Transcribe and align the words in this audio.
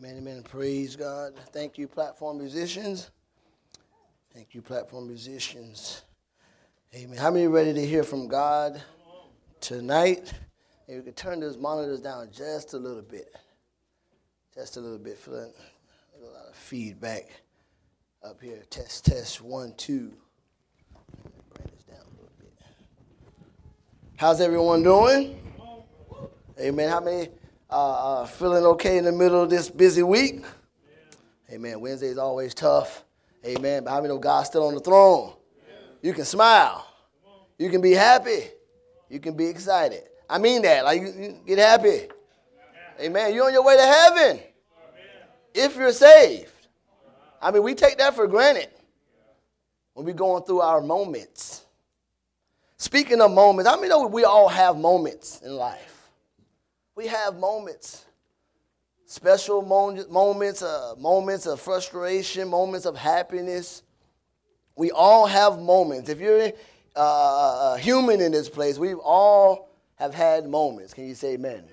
Amen, 0.00 0.16
amen. 0.16 0.42
Praise 0.42 0.96
God. 0.96 1.34
Thank 1.52 1.76
you, 1.76 1.86
platform 1.86 2.38
musicians. 2.38 3.10
Thank 4.32 4.54
you, 4.54 4.62
platform 4.62 5.06
musicians. 5.08 6.04
Amen. 6.94 7.18
How 7.18 7.30
many 7.30 7.48
ready 7.48 7.74
to 7.74 7.86
hear 7.86 8.02
from 8.02 8.26
God 8.26 8.80
tonight? 9.60 10.32
Maybe 10.88 11.00
we 11.00 11.04
could 11.04 11.16
turn 11.16 11.38
those 11.38 11.58
monitors 11.58 12.00
down 12.00 12.30
just 12.32 12.72
a 12.72 12.78
little 12.78 13.02
bit. 13.02 13.36
Just 14.54 14.78
a 14.78 14.80
little 14.80 14.96
bit. 14.96 15.18
Feeling 15.18 15.52
a 16.18 16.24
lot 16.24 16.48
of 16.48 16.54
feedback 16.54 17.28
up 18.22 18.40
here. 18.40 18.62
Test, 18.70 19.04
test, 19.04 19.42
one, 19.42 19.74
two. 19.76 20.14
Bring 21.52 21.68
this 21.74 21.84
down 21.84 21.98
a 21.98 22.10
little 22.12 22.32
bit. 22.38 22.54
How's 24.16 24.40
everyone 24.40 24.82
doing? 24.82 25.38
Amen. 26.58 26.88
How 26.88 27.00
many 27.00 27.28
uh, 27.70 28.22
uh, 28.22 28.26
feeling 28.26 28.64
okay 28.64 28.98
in 28.98 29.04
the 29.04 29.12
middle 29.12 29.42
of 29.42 29.50
this 29.50 29.70
busy 29.70 30.02
week? 30.02 30.44
Amen. 31.50 31.80
Wednesday 31.80 32.08
is 32.08 32.18
always 32.18 32.54
tough. 32.54 33.04
Amen. 33.44 33.84
But 33.84 33.90
how 33.90 33.96
many 33.96 34.08
know 34.08 34.18
God's 34.18 34.48
still 34.48 34.66
on 34.66 34.74
the 34.74 34.80
throne? 34.80 35.34
You 36.02 36.12
can 36.12 36.24
smile. 36.24 36.86
You 37.58 37.70
can 37.70 37.80
be 37.80 37.92
happy. 37.92 38.44
You 39.08 39.20
can 39.20 39.36
be 39.36 39.46
excited. 39.46 40.02
I 40.28 40.38
mean 40.38 40.62
that. 40.62 40.84
Like, 40.84 41.00
you, 41.00 41.08
you 41.08 41.40
get 41.46 41.58
happy. 41.58 42.08
Amen. 43.00 43.34
You're 43.34 43.46
on 43.46 43.52
your 43.52 43.64
way 43.64 43.76
to 43.76 43.82
heaven 43.82 44.40
if 45.54 45.76
you're 45.76 45.92
saved. 45.92 46.52
I 47.42 47.50
mean, 47.50 47.62
we 47.62 47.74
take 47.74 47.98
that 47.98 48.14
for 48.14 48.26
granted 48.26 48.68
when 49.94 50.06
we're 50.06 50.12
going 50.12 50.44
through 50.44 50.60
our 50.60 50.80
moments. 50.80 51.64
Speaking 52.76 53.20
of 53.20 53.30
moments, 53.30 53.70
I 53.70 53.80
mean, 53.80 54.10
we 54.10 54.24
all 54.24 54.48
have 54.48 54.76
moments 54.76 55.40
in 55.42 55.52
life. 55.52 55.89
We 57.00 57.06
have 57.06 57.38
moments, 57.38 58.04
special 59.06 59.62
moments, 59.62 60.62
uh, 60.62 60.92
moments 60.98 61.46
of 61.46 61.58
frustration, 61.58 62.48
moments 62.48 62.84
of 62.84 62.94
happiness. 62.94 63.82
We 64.76 64.90
all 64.90 65.24
have 65.24 65.60
moments. 65.60 66.10
If 66.10 66.20
you're 66.20 66.52
uh, 66.94 67.72
a 67.74 67.78
human 67.80 68.20
in 68.20 68.32
this 68.32 68.50
place, 68.50 68.76
we 68.76 68.92
all 68.92 69.70
have 69.94 70.12
had 70.12 70.46
moments. 70.46 70.92
Can 70.92 71.08
you 71.08 71.14
say 71.14 71.32
amen? 71.32 71.64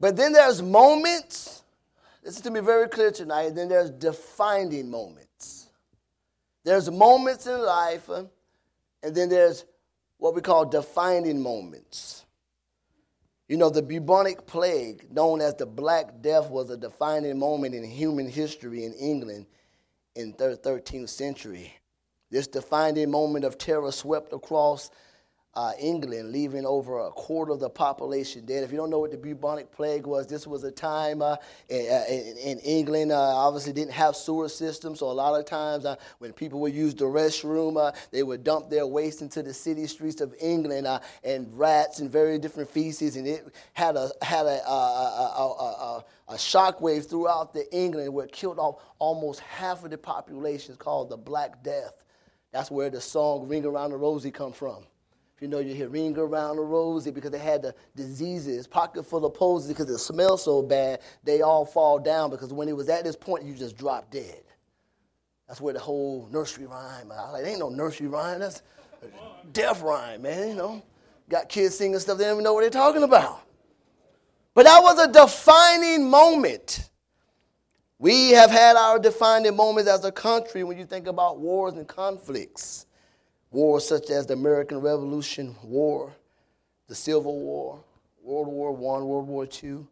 But 0.00 0.16
then 0.16 0.32
there's 0.32 0.60
moments, 0.60 1.62
this 2.24 2.34
is 2.34 2.40
to 2.40 2.50
be 2.50 2.58
very 2.58 2.88
clear 2.88 3.12
tonight, 3.12 3.50
then 3.50 3.68
there's 3.68 3.90
defining 3.90 4.90
moments. 4.90 5.68
There's 6.64 6.90
moments 6.90 7.46
in 7.46 7.62
life, 7.62 8.08
and 8.08 9.14
then 9.14 9.28
there's 9.28 9.64
what 10.18 10.34
we 10.34 10.40
call 10.40 10.64
defining 10.64 11.40
moments. 11.40 12.25
You 13.48 13.56
know, 13.56 13.70
the 13.70 13.82
bubonic 13.82 14.46
plague, 14.46 15.06
known 15.12 15.40
as 15.40 15.54
the 15.54 15.66
Black 15.66 16.20
Death, 16.20 16.50
was 16.50 16.68
a 16.70 16.76
defining 16.76 17.38
moment 17.38 17.74
in 17.74 17.84
human 17.84 18.28
history 18.28 18.84
in 18.84 18.92
England 18.94 19.46
in 20.16 20.34
the 20.36 20.56
13th 20.56 21.10
century. 21.10 21.72
This 22.28 22.48
defining 22.48 23.10
moment 23.10 23.44
of 23.44 23.56
terror 23.56 23.92
swept 23.92 24.32
across 24.32 24.90
uh, 25.56 25.72
England, 25.80 26.30
leaving 26.32 26.66
over 26.66 27.06
a 27.06 27.10
quarter 27.10 27.50
of 27.50 27.60
the 27.60 27.70
population 27.70 28.44
dead. 28.44 28.62
If 28.62 28.70
you 28.70 28.76
don't 28.76 28.90
know 28.90 28.98
what 28.98 29.10
the 29.10 29.16
bubonic 29.16 29.72
plague 29.72 30.06
was, 30.06 30.26
this 30.26 30.46
was 30.46 30.62
a 30.64 30.70
time 30.70 31.22
uh, 31.22 31.36
in, 31.70 31.86
uh, 31.90 32.04
in, 32.10 32.36
in, 32.36 32.58
England, 32.58 33.10
uh, 33.10 33.16
obviously 33.16 33.72
didn't 33.72 33.92
have 33.92 34.14
sewer 34.14 34.50
systems, 34.50 34.98
so 34.98 35.10
a 35.10 35.12
lot 35.12 35.38
of 35.38 35.46
times 35.46 35.86
uh, 35.86 35.96
when 36.18 36.34
people 36.34 36.60
would 36.60 36.74
use 36.74 36.94
the 36.94 37.06
restroom, 37.06 37.78
uh, 37.78 37.90
they 38.10 38.22
would 38.22 38.44
dump 38.44 38.68
their 38.68 38.86
waste 38.86 39.22
into 39.22 39.42
the 39.42 39.54
city 39.54 39.86
streets 39.86 40.20
of 40.20 40.34
England, 40.40 40.86
and 41.24 41.58
rats 41.58 42.00
and 42.00 42.10
very 42.12 42.38
different 42.38 42.68
feces, 42.68 43.16
and 43.16 43.26
it 43.26 43.46
had 43.72 43.96
a 43.96 44.10
had 44.20 44.44
a, 44.44 44.68
a, 44.68 44.72
a, 45.38 45.44
a, 45.88 46.04
a 46.28 46.34
shockwave 46.34 47.08
throughout 47.08 47.54
the 47.54 47.74
England 47.74 48.12
where 48.12 48.26
it 48.26 48.32
killed 48.32 48.58
off 48.58 48.82
almost 48.98 49.40
half 49.40 49.84
of 49.84 49.90
the 49.90 49.98
population. 49.98 50.72
It's 50.74 50.82
called 50.82 51.08
the 51.08 51.16
Black 51.16 51.62
Death. 51.62 52.04
That's 52.52 52.70
where 52.70 52.90
the 52.90 53.00
song 53.00 53.48
"Ring 53.48 53.64
Around 53.64 53.90
the 53.90 53.96
Rosie" 53.96 54.30
come 54.30 54.52
from. 54.52 54.84
If 55.36 55.42
you 55.42 55.48
know, 55.48 55.58
you 55.58 55.74
hear 55.74 55.90
ring 55.90 56.16
around 56.16 56.56
the 56.56 56.62
rosy 56.62 57.10
because 57.10 57.30
they 57.30 57.38
had 57.38 57.60
the 57.60 57.74
diseases, 57.94 58.66
pocket 58.66 59.02
full 59.02 59.26
of 59.26 59.34
posies 59.34 59.68
because 59.68 59.90
it 59.90 59.98
smelled 59.98 60.40
so 60.40 60.62
bad, 60.62 61.00
they 61.24 61.42
all 61.42 61.66
fall 61.66 61.98
down 61.98 62.30
because 62.30 62.54
when 62.54 62.68
it 62.68 62.76
was 62.76 62.88
at 62.88 63.04
this 63.04 63.16
point, 63.16 63.44
you 63.44 63.54
just 63.54 63.76
drop 63.76 64.10
dead. 64.10 64.40
That's 65.46 65.60
where 65.60 65.74
the 65.74 65.80
whole 65.80 66.26
nursery 66.32 66.64
rhyme. 66.64 67.12
I 67.12 67.30
like, 67.32 67.44
ain't 67.44 67.58
no 67.58 67.68
nursery 67.68 68.06
rhyme. 68.06 68.38
That's 68.38 68.62
death 69.52 69.82
rhyme, 69.82 70.22
man. 70.22 70.48
You 70.48 70.54
know, 70.54 70.82
got 71.28 71.50
kids 71.50 71.76
singing 71.76 71.98
stuff 71.98 72.16
they 72.16 72.24
don't 72.24 72.34
even 72.34 72.44
know 72.44 72.54
what 72.54 72.62
they're 72.62 72.70
talking 72.70 73.02
about. 73.02 73.42
But 74.54 74.64
that 74.64 74.82
was 74.82 74.98
a 74.98 75.12
defining 75.12 76.08
moment. 76.08 76.88
We 77.98 78.30
have 78.30 78.50
had 78.50 78.76
our 78.76 78.98
defining 78.98 79.54
moments 79.54 79.90
as 79.90 80.02
a 80.06 80.12
country 80.12 80.64
when 80.64 80.78
you 80.78 80.86
think 80.86 81.06
about 81.06 81.40
wars 81.40 81.74
and 81.74 81.86
conflicts. 81.86 82.85
Wars 83.56 83.88
such 83.88 84.10
as 84.10 84.26
the 84.26 84.34
American 84.34 84.80
Revolution 84.80 85.56
War, 85.62 86.14
the 86.88 86.94
Civil 86.94 87.40
War, 87.40 87.82
World 88.22 88.48
War 88.48 88.70
I, 88.70 89.02
World 89.02 89.26
War 89.28 89.48
II, 89.62 89.86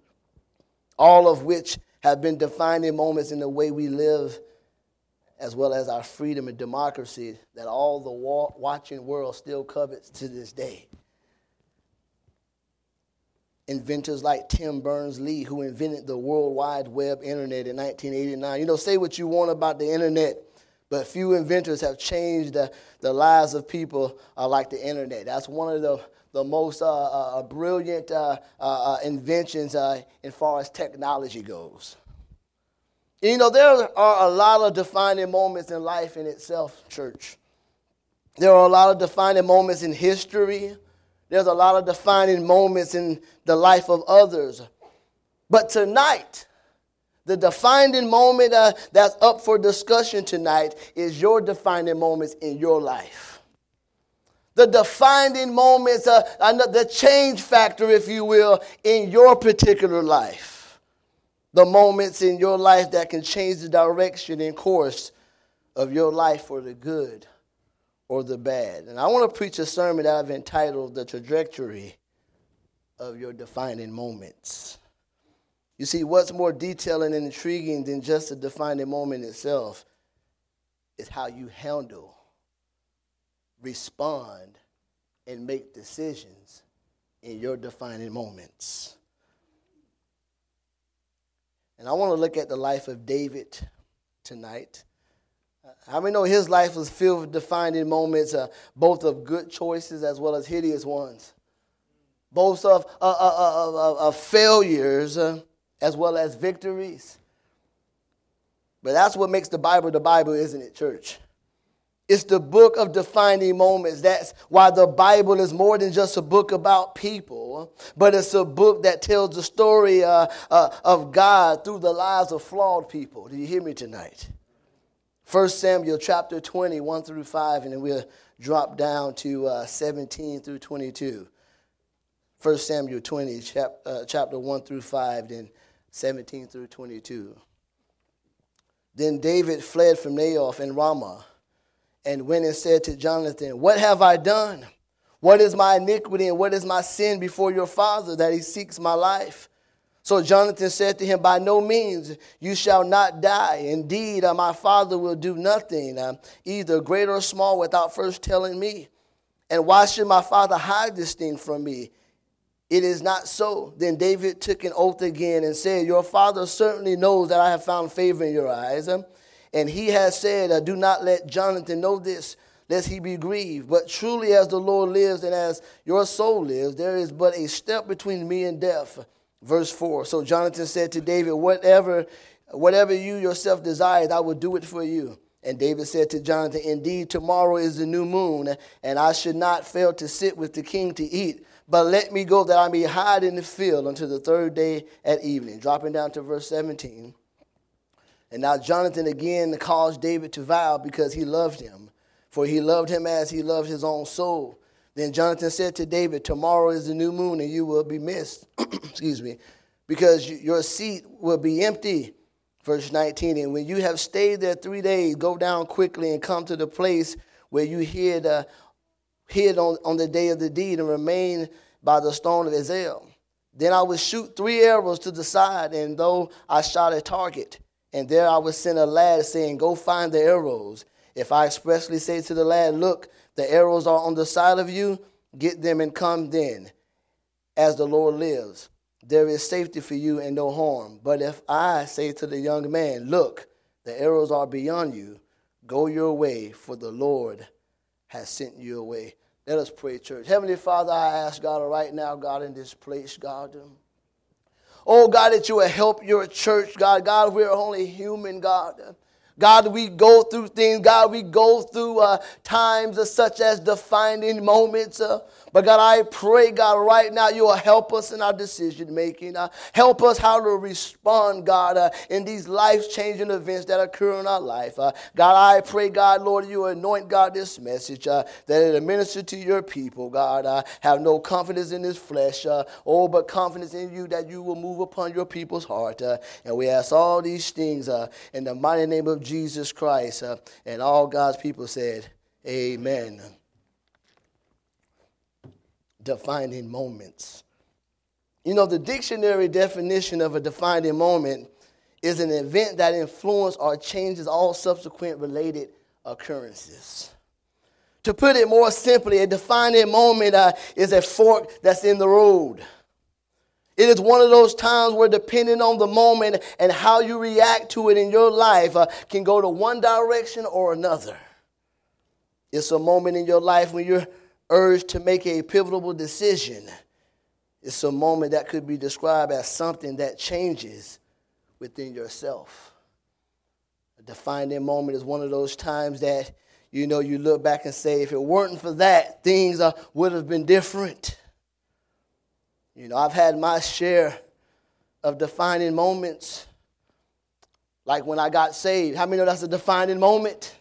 all 0.98 1.26
of 1.26 1.44
which 1.44 1.78
have 2.00 2.20
been 2.20 2.36
defining 2.36 2.94
moments 2.94 3.32
in 3.32 3.40
the 3.40 3.48
way 3.48 3.70
we 3.70 3.88
live, 3.88 4.38
as 5.40 5.56
well 5.56 5.72
as 5.72 5.88
our 5.88 6.02
freedom 6.02 6.46
and 6.46 6.58
democracy 6.58 7.38
that 7.56 7.66
all 7.66 8.00
the 8.00 8.60
watching 8.60 9.06
world 9.06 9.34
still 9.34 9.64
covets 9.64 10.10
to 10.10 10.28
this 10.28 10.52
day. 10.52 10.86
Inventors 13.66 14.22
like 14.22 14.50
Tim 14.50 14.82
Berners 14.82 15.18
Lee, 15.18 15.42
who 15.42 15.62
invented 15.62 16.06
the 16.06 16.18
World 16.18 16.54
Wide 16.54 16.86
Web 16.86 17.20
Internet 17.22 17.66
in 17.66 17.76
1989. 17.76 18.60
You 18.60 18.66
know, 18.66 18.76
say 18.76 18.98
what 18.98 19.18
you 19.18 19.26
want 19.26 19.50
about 19.50 19.78
the 19.78 19.90
internet 19.90 20.36
but 20.94 21.08
few 21.08 21.34
inventors 21.34 21.80
have 21.80 21.98
changed 21.98 22.52
the, 22.52 22.70
the 23.00 23.12
lives 23.12 23.54
of 23.54 23.66
people 23.66 24.16
uh, 24.36 24.46
like 24.46 24.70
the 24.70 24.80
internet. 24.80 25.26
That's 25.26 25.48
one 25.48 25.74
of 25.74 25.82
the, 25.82 26.00
the 26.30 26.44
most 26.44 26.82
uh, 26.82 26.86
uh, 26.86 27.38
uh 27.38 27.42
brilliant 27.42 28.12
uh, 28.12 28.36
uh, 28.60 28.98
inventions 29.02 29.74
as 29.74 30.04
far 30.30 30.60
as 30.60 30.70
technology 30.70 31.42
goes. 31.42 31.96
You 33.20 33.38
know, 33.38 33.50
there 33.50 33.88
are 33.98 34.28
a 34.28 34.30
lot 34.30 34.60
of 34.60 34.72
defining 34.74 35.32
moments 35.32 35.72
in 35.72 35.82
life 35.82 36.16
in 36.16 36.26
itself, 36.26 36.88
church. 36.88 37.38
There 38.36 38.52
are 38.52 38.66
a 38.66 38.68
lot 38.68 38.90
of 38.90 39.00
defining 39.00 39.46
moments 39.46 39.82
in 39.82 39.92
history. 39.92 40.76
There's 41.28 41.48
a 41.48 41.52
lot 41.52 41.74
of 41.74 41.86
defining 41.86 42.46
moments 42.46 42.94
in 42.94 43.20
the 43.46 43.56
life 43.56 43.90
of 43.90 44.04
others. 44.06 44.62
But 45.50 45.70
tonight, 45.70 46.46
the 47.26 47.36
defining 47.36 48.08
moment 48.08 48.52
uh, 48.52 48.72
that's 48.92 49.16
up 49.22 49.40
for 49.40 49.58
discussion 49.58 50.24
tonight 50.24 50.74
is 50.94 51.20
your 51.20 51.40
defining 51.40 51.98
moments 51.98 52.34
in 52.34 52.58
your 52.58 52.80
life. 52.80 53.42
The 54.54 54.66
defining 54.66 55.54
moments, 55.54 56.06
uh, 56.06 56.22
the 56.38 56.88
change 56.90 57.42
factor, 57.42 57.90
if 57.90 58.08
you 58.08 58.24
will, 58.24 58.62
in 58.84 59.10
your 59.10 59.34
particular 59.34 60.02
life. 60.02 60.78
The 61.54 61.64
moments 61.64 62.22
in 62.22 62.38
your 62.38 62.58
life 62.58 62.90
that 62.92 63.10
can 63.10 63.22
change 63.22 63.58
the 63.58 63.68
direction 63.68 64.40
and 64.40 64.56
course 64.56 65.12
of 65.76 65.92
your 65.92 66.12
life 66.12 66.42
for 66.42 66.60
the 66.60 66.74
good 66.74 67.26
or 68.08 68.22
the 68.22 68.38
bad. 68.38 68.84
And 68.84 68.98
I 68.98 69.06
want 69.06 69.28
to 69.28 69.36
preach 69.36 69.58
a 69.58 69.66
sermon 69.66 70.04
that 70.04 70.14
I've 70.14 70.30
entitled 70.30 70.94
The 70.94 71.04
Trajectory 71.04 71.96
of 72.98 73.18
Your 73.18 73.32
Defining 73.32 73.90
Moments. 73.90 74.78
You 75.76 75.86
see, 75.86 76.04
what's 76.04 76.32
more 76.32 76.52
detailed 76.52 77.02
and 77.02 77.14
intriguing 77.14 77.84
than 77.84 78.00
just 78.00 78.28
the 78.28 78.36
defining 78.36 78.88
moment 78.88 79.24
itself 79.24 79.84
is 80.98 81.08
how 81.08 81.26
you 81.26 81.48
handle, 81.48 82.16
respond, 83.60 84.58
and 85.26 85.46
make 85.46 85.74
decisions 85.74 86.62
in 87.22 87.40
your 87.40 87.56
defining 87.56 88.12
moments. 88.12 88.94
And 91.78 91.88
I 91.88 91.92
want 91.92 92.10
to 92.10 92.20
look 92.20 92.36
at 92.36 92.48
the 92.48 92.56
life 92.56 92.86
of 92.86 93.04
David 93.04 93.58
tonight. 94.22 94.84
How 95.88 96.00
many 96.00 96.12
know 96.12 96.22
his 96.22 96.48
life 96.48 96.76
was 96.76 96.88
filled 96.88 97.20
with 97.22 97.32
defining 97.32 97.88
moments, 97.88 98.32
uh, 98.32 98.46
both 98.76 99.02
of 99.02 99.24
good 99.24 99.50
choices 99.50 100.04
as 100.04 100.20
well 100.20 100.36
as 100.36 100.46
hideous 100.46 100.84
ones, 100.84 101.32
both 102.30 102.64
of, 102.64 102.86
uh, 103.00 103.14
uh, 103.18 103.94
of 103.98 104.16
failures 104.16 105.18
uh, 105.18 105.40
as 105.84 105.98
well 105.98 106.16
as 106.16 106.34
victories. 106.34 107.18
But 108.82 108.94
that's 108.94 109.18
what 109.18 109.28
makes 109.28 109.48
the 109.48 109.58
Bible 109.58 109.90
the 109.90 110.00
Bible, 110.00 110.32
isn't 110.32 110.62
it, 110.62 110.74
church? 110.74 111.18
It's 112.08 112.24
the 112.24 112.40
book 112.40 112.78
of 112.78 112.92
defining 112.92 113.58
moments. 113.58 114.00
That's 114.00 114.32
why 114.48 114.70
the 114.70 114.86
Bible 114.86 115.38
is 115.40 115.52
more 115.52 115.76
than 115.76 115.92
just 115.92 116.16
a 116.16 116.22
book 116.22 116.52
about 116.52 116.94
people, 116.94 117.70
but 117.98 118.14
it's 118.14 118.32
a 118.32 118.46
book 118.46 118.82
that 118.84 119.02
tells 119.02 119.36
the 119.36 119.42
story 119.42 120.02
uh, 120.02 120.26
uh, 120.50 120.70
of 120.84 121.12
God 121.12 121.64
through 121.64 121.80
the 121.80 121.92
lives 121.92 122.32
of 122.32 122.42
flawed 122.42 122.88
people. 122.88 123.28
Do 123.28 123.36
you 123.36 123.46
hear 123.46 123.62
me 123.62 123.74
tonight? 123.74 124.30
1 125.30 125.48
Samuel 125.50 125.98
chapter 125.98 126.40
20, 126.40 126.80
1 126.80 127.02
through 127.02 127.24
5, 127.24 127.62
and 127.64 127.72
then 127.72 127.80
we'll 127.82 128.04
drop 128.40 128.78
down 128.78 129.14
to 129.16 129.46
uh, 129.48 129.66
17 129.66 130.40
through 130.40 130.60
22. 130.60 131.28
1 132.40 132.58
Samuel 132.58 133.00
20, 133.00 133.40
chap, 133.40 133.72
uh, 133.86 134.04
chapter 134.06 134.38
1 134.38 134.62
through 134.62 134.82
5, 134.82 135.28
then 135.28 135.48
17 135.94 136.48
through 136.48 136.66
22. 136.66 137.36
Then 138.96 139.20
David 139.20 139.62
fled 139.62 139.96
from 139.96 140.16
Naioth 140.16 140.58
and 140.58 140.76
Ramah 140.76 141.24
and 142.04 142.26
went 142.26 142.44
and 142.44 142.54
said 142.54 142.82
to 142.84 142.96
Jonathan, 142.96 143.60
What 143.60 143.78
have 143.78 144.02
I 144.02 144.16
done? 144.16 144.66
What 145.20 145.40
is 145.40 145.54
my 145.54 145.76
iniquity 145.76 146.26
and 146.26 146.36
what 146.36 146.52
is 146.52 146.64
my 146.64 146.80
sin 146.80 147.20
before 147.20 147.52
your 147.52 147.68
father 147.68 148.16
that 148.16 148.32
he 148.32 148.40
seeks 148.40 148.80
my 148.80 148.94
life? 148.94 149.48
So 150.02 150.20
Jonathan 150.20 150.68
said 150.68 150.98
to 150.98 151.06
him, 151.06 151.22
By 151.22 151.38
no 151.38 151.60
means 151.60 152.16
you 152.40 152.56
shall 152.56 152.82
not 152.82 153.20
die. 153.20 153.62
Indeed, 153.64 154.24
uh, 154.24 154.34
my 154.34 154.52
father 154.52 154.98
will 154.98 155.14
do 155.14 155.36
nothing, 155.36 155.96
uh, 155.96 156.14
either 156.44 156.80
great 156.80 157.08
or 157.08 157.20
small, 157.20 157.56
without 157.56 157.94
first 157.94 158.20
telling 158.20 158.58
me. 158.58 158.88
And 159.48 159.64
why 159.64 159.86
should 159.86 160.08
my 160.08 160.22
father 160.22 160.56
hide 160.56 160.96
this 160.96 161.14
thing 161.14 161.36
from 161.36 161.62
me? 161.62 161.92
It 162.70 162.82
is 162.84 163.02
not 163.02 163.28
so. 163.28 163.74
Then 163.76 163.96
David 163.96 164.40
took 164.40 164.64
an 164.64 164.72
oath 164.76 165.02
again 165.02 165.44
and 165.44 165.54
said, 165.54 165.86
Your 165.86 166.02
father 166.02 166.46
certainly 166.46 166.96
knows 166.96 167.28
that 167.28 167.40
I 167.40 167.50
have 167.50 167.64
found 167.64 167.92
favor 167.92 168.24
in 168.24 168.32
your 168.32 168.48
eyes. 168.48 168.88
Um, 168.88 169.04
and 169.52 169.68
he 169.68 169.88
has 169.88 170.18
said, 170.18 170.50
uh, 170.50 170.60
Do 170.60 170.74
not 170.76 171.04
let 171.04 171.26
Jonathan 171.26 171.80
know 171.80 171.98
this, 171.98 172.36
lest 172.68 172.88
he 172.88 172.98
be 173.00 173.16
grieved. 173.16 173.68
But 173.68 173.88
truly, 173.88 174.32
as 174.32 174.48
the 174.48 174.58
Lord 174.58 174.90
lives 174.90 175.24
and 175.24 175.34
as 175.34 175.62
your 175.84 176.06
soul 176.06 176.44
lives, 176.44 176.74
there 176.74 176.96
is 176.96 177.12
but 177.12 177.36
a 177.36 177.46
step 177.48 177.86
between 177.86 178.26
me 178.26 178.44
and 178.44 178.60
death 178.60 179.04
Verse 179.44 179.70
4. 179.70 180.06
So 180.06 180.24
Jonathan 180.24 180.66
said 180.66 180.90
to 180.92 181.00
David, 181.00 181.32
Whatever, 181.32 182.06
whatever 182.50 182.94
you 182.94 183.16
yourself 183.16 183.62
desire, 183.62 184.10
I 184.10 184.20
will 184.20 184.34
do 184.34 184.56
it 184.56 184.64
for 184.64 184.82
you. 184.82 185.18
And 185.44 185.58
David 185.58 185.86
said 185.86 186.08
to 186.10 186.20
Jonathan, 186.20 186.62
Indeed, 186.64 187.10
tomorrow 187.10 187.56
is 187.56 187.76
the 187.76 187.86
new 187.86 188.06
moon, 188.06 188.56
and 188.82 188.98
I 188.98 189.12
should 189.12 189.36
not 189.36 189.66
fail 189.66 189.92
to 189.94 190.08
sit 190.08 190.36
with 190.36 190.54
the 190.54 190.62
king 190.62 190.94
to 190.94 191.04
eat. 191.04 191.46
But 191.68 191.86
let 191.86 192.12
me 192.12 192.24
go 192.24 192.44
that 192.44 192.58
I 192.58 192.68
may 192.68 192.82
hide 192.82 193.24
in 193.24 193.36
the 193.36 193.42
field 193.42 193.86
until 193.86 194.08
the 194.08 194.18
third 194.18 194.54
day 194.54 194.86
at 195.04 195.22
evening. 195.22 195.58
Dropping 195.58 195.92
down 195.92 196.10
to 196.12 196.22
verse 196.22 196.48
17. 196.48 197.14
And 198.30 198.42
now 198.42 198.58
Jonathan 198.58 199.06
again 199.06 199.56
caused 199.58 200.00
David 200.00 200.32
to 200.32 200.42
vow 200.42 200.78
because 200.78 201.12
he 201.12 201.24
loved 201.24 201.60
him, 201.60 201.90
for 202.30 202.46
he 202.46 202.60
loved 202.60 202.88
him 202.88 203.06
as 203.06 203.30
he 203.30 203.42
loved 203.42 203.68
his 203.68 203.84
own 203.84 204.06
soul. 204.06 204.58
Then 204.94 205.12
Jonathan 205.12 205.50
said 205.50 205.74
to 205.76 205.86
David, 205.86 206.24
Tomorrow 206.24 206.70
is 206.70 206.86
the 206.86 206.94
new 206.94 207.12
moon, 207.12 207.40
and 207.40 207.50
you 207.50 207.66
will 207.66 207.84
be 207.84 207.98
missed. 207.98 208.46
Excuse 208.58 209.22
me. 209.22 209.38
Because 209.86 210.30
your 210.30 210.62
seat 210.62 211.04
will 211.20 211.38
be 211.38 211.64
empty. 211.64 212.14
Verse 212.64 212.90
19. 212.90 213.36
And 213.38 213.52
when 213.52 213.66
you 213.66 213.76
have 213.76 214.00
stayed 214.00 214.40
there 214.40 214.54
three 214.54 214.80
days, 214.80 215.16
go 215.16 215.36
down 215.36 215.66
quickly 215.66 216.12
and 216.12 216.22
come 216.22 216.44
to 216.46 216.56
the 216.56 216.66
place 216.66 217.16
where 217.50 217.64
you 217.64 217.78
hid, 217.78 218.26
uh, 218.26 218.44
hid 219.28 219.58
on, 219.58 219.76
on 219.84 219.96
the 219.96 220.08
day 220.08 220.28
of 220.28 220.38
the 220.38 220.50
deed 220.50 220.80
and 220.80 220.88
remain 220.88 221.48
by 221.82 222.00
the 222.00 222.12
stone 222.12 222.46
of 222.46 222.52
Ezel. 222.52 223.06
Then 223.56 223.72
I 223.72 223.82
would 223.82 224.00
shoot 224.00 224.34
three 224.34 224.62
arrows 224.62 224.98
to 225.00 225.12
the 225.12 225.22
side, 225.22 225.74
and 225.74 225.96
though 225.96 226.30
I 226.48 226.62
shot 226.62 226.92
a 226.92 227.00
target, 227.00 227.60
and 227.92 228.08
there 228.08 228.28
I 228.28 228.38
would 228.38 228.54
send 228.54 228.78
a 228.78 228.86
lad 228.86 229.24
saying, 229.24 229.58
Go 229.58 229.76
find 229.76 230.10
the 230.10 230.20
arrows. 230.20 230.84
If 231.14 231.30
I 231.30 231.46
expressly 231.46 231.98
say 231.98 232.20
to 232.22 232.34
the 232.34 232.44
lad, 232.44 232.74
Look, 232.74 233.08
the 233.36 233.48
arrows 233.48 233.86
are 233.86 234.00
on 234.00 234.14
the 234.14 234.26
side 234.26 234.58
of 234.58 234.68
you. 234.68 234.98
Get 235.38 235.62
them 235.62 235.80
and 235.80 235.94
come 235.94 236.30
then, 236.30 236.70
as 237.56 237.76
the 237.76 237.86
Lord 237.86 238.14
lives. 238.14 238.70
There 239.06 239.28
is 239.28 239.46
safety 239.46 239.80
for 239.80 239.94
you 239.94 240.20
and 240.20 240.34
no 240.34 240.50
harm. 240.50 241.00
But 241.02 241.20
if 241.20 241.42
I 241.48 241.84
say 241.84 242.12
to 242.12 242.26
the 242.26 242.38
young 242.38 242.70
man, 242.70 243.10
Look, 243.10 243.46
the 243.84 244.00
arrows 244.00 244.30
are 244.30 244.46
beyond 244.46 244.94
you, 244.94 245.20
go 245.66 245.86
your 245.86 246.14
way, 246.14 246.52
for 246.52 246.76
the 246.76 246.90
Lord 246.90 247.46
has 248.06 248.28
sent 248.28 248.56
you 248.56 248.80
away. 248.80 249.14
Let 249.46 249.58
us 249.58 249.70
pray, 249.70 249.98
church. 249.98 250.26
Heavenly 250.26 250.56
Father, 250.56 250.92
I 250.92 251.18
ask 251.18 251.42
God 251.42 251.58
right 251.58 251.92
now, 251.92 252.16
God, 252.16 252.42
in 252.42 252.54
this 252.54 252.72
place, 252.72 253.18
God. 253.18 253.54
Oh, 254.86 255.08
God, 255.08 255.32
that 255.32 255.48
you 255.48 255.56
will 255.56 255.68
help 255.68 256.04
your 256.04 256.26
church, 256.26 256.74
God. 256.76 257.04
God, 257.04 257.34
we're 257.34 257.50
only 257.50 257.86
human, 257.86 258.40
God. 258.40 258.80
God, 259.38 259.66
we 259.66 259.88
go 259.88 260.22
through 260.22 260.48
things. 260.48 260.80
God, 260.80 261.10
we 261.10 261.22
go 261.22 261.62
through 261.62 261.98
uh, 261.98 262.18
times 262.44 263.10
such 263.10 263.40
as 263.40 263.58
defining 263.60 264.44
moments. 264.44 265.00
Uh, 265.00 265.20
but 265.54 265.64
God, 265.64 265.78
I 265.78 266.02
pray, 266.02 266.50
God, 266.50 266.84
right 266.84 267.12
now 267.12 267.28
you 267.28 267.44
will 267.44 267.54
help 267.54 267.92
us 267.92 268.10
in 268.10 268.20
our 268.20 268.32
decision 268.32 268.92
making. 268.92 269.36
Uh, 269.36 269.50
help 269.72 270.02
us 270.02 270.18
how 270.18 270.42
to 270.42 270.50
respond, 270.50 271.46
God, 271.46 271.76
uh, 271.76 271.90
in 272.10 272.24
these 272.24 272.48
life 272.48 272.90
changing 272.90 273.30
events 273.30 273.64
that 273.66 273.78
occur 273.78 274.18
in 274.18 274.26
our 274.26 274.40
life. 274.40 274.80
Uh, 274.80 274.90
God, 275.14 275.36
I 275.36 275.60
pray, 275.60 275.90
God, 275.90 276.22
Lord, 276.22 276.48
you 276.48 276.64
anoint, 276.64 277.06
God, 277.06 277.34
this 277.34 277.60
message 277.60 278.08
uh, 278.08 278.24
that 278.46 278.74
it 278.74 278.82
minister 278.82 279.22
to 279.22 279.36
your 279.36 279.62
people, 279.62 280.10
God. 280.10 280.44
Uh, 280.44 280.64
have 280.80 281.00
no 281.00 281.20
confidence 281.20 281.70
in 281.70 281.82
this 281.82 281.98
flesh, 281.98 282.44
uh, 282.46 282.64
oh, 282.84 283.06
but 283.06 283.28
confidence 283.28 283.74
in 283.74 283.94
you 283.94 284.08
that 284.08 284.28
you 284.28 284.42
will 284.42 284.56
move 284.56 284.80
upon 284.80 285.14
your 285.14 285.24
people's 285.24 285.64
heart. 285.64 286.02
And 286.02 286.56
we 286.56 286.68
ask 286.68 286.90
all 286.90 287.22
these 287.22 287.52
things 287.52 287.88
in 288.32 288.42
the 288.42 288.56
mighty 288.56 288.86
name 288.86 289.06
of 289.06 289.22
Jesus 289.22 289.70
Christ. 289.70 290.24
and 290.66 290.82
all 290.82 291.06
God's 291.06 291.36
people 291.36 291.68
said, 291.68 292.08
Amen 292.44 293.22
defining 296.04 296.70
moments. 296.70 297.42
You 298.44 298.54
know, 298.54 298.66
the 298.66 298.78
dictionary 298.78 299.48
definition 299.48 300.20
of 300.20 300.34
a 300.34 300.40
defining 300.40 300.96
moment 300.96 301.48
is 302.02 302.20
an 302.20 302.30
event 302.30 302.76
that 302.76 302.94
influences 302.94 303.56
or 303.56 303.76
changes 303.76 304.26
all 304.26 304.52
subsequent 304.52 305.18
related 305.18 305.70
occurrences. 306.04 307.10
To 308.02 308.12
put 308.12 308.36
it 308.36 308.46
more 308.46 308.70
simply, 308.70 309.18
a 309.18 309.26
defining 309.26 309.90
moment 309.90 310.34
uh, 310.34 310.52
is 310.76 310.92
a 310.92 311.00
fork 311.00 311.62
that's 311.62 311.84
in 311.84 311.96
the 311.96 312.08
road. 312.08 312.62
It 313.78 313.88
is 313.88 314.00
one 314.00 314.20
of 314.20 314.28
those 314.28 314.54
times 314.54 314.94
where, 314.94 315.08
depending 315.08 315.62
on 315.62 315.78
the 315.78 315.86
moment 315.86 316.42
and 316.60 316.70
how 316.70 317.00
you 317.00 317.18
react 317.18 317.70
to 317.72 317.88
it 317.88 317.96
in 317.96 318.10
your 318.10 318.30
life, 318.30 318.76
uh, 318.76 318.86
can 319.08 319.24
go 319.24 319.40
to 319.40 319.48
one 319.48 319.80
direction 319.80 320.44
or 320.44 320.74
another. 320.74 321.16
It's 322.52 322.70
a 322.70 322.78
moment 322.78 323.16
in 323.16 323.26
your 323.26 323.40
life 323.40 323.72
when 323.72 323.86
you're 323.86 324.06
urged 324.50 324.88
to 324.88 325.00
make 325.00 325.26
a 325.26 325.42
pivotal 325.42 325.92
decision, 325.92 326.68
it's 327.62 327.82
a 327.82 327.90
moment 327.90 328.32
that 328.32 328.48
could 328.48 328.66
be 328.66 328.76
described 328.76 329.32
as 329.32 329.48
something 329.48 329.96
that 329.96 330.18
changes 330.18 330.98
within 331.58 331.94
yourself. 331.94 332.72
A 333.98 334.02
defining 334.02 334.64
moment 334.64 334.96
is 334.96 335.04
one 335.04 335.22
of 335.22 335.30
those 335.30 335.56
times 335.56 336.00
that 336.00 336.30
you 336.70 336.86
know 336.86 336.98
you 336.98 337.18
look 337.18 337.42
back 337.42 337.64
and 337.64 337.74
say, 337.74 338.02
if 338.02 338.12
it 338.12 338.20
weren't 338.20 338.60
for 338.60 338.72
that, 338.74 339.24
things 339.24 339.60
uh, 339.60 339.72
would 339.94 340.12
have 340.12 340.28
been 340.28 340.44
different. 340.44 341.16
You 342.74 342.88
know, 342.88 342.96
I've 342.96 343.12
had 343.12 343.38
my 343.38 343.60
share 343.60 344.18
of 345.02 345.18
defining 345.18 345.74
moments, 345.74 346.46
like 347.84 348.04
when 348.04 348.18
I 348.18 348.28
got 348.28 348.54
saved. 348.54 348.96
How 348.96 349.06
many 349.06 349.18
know 349.18 349.24
that's 349.24 349.42
a 349.42 349.48
defining 349.48 350.00
moment? 350.00 350.56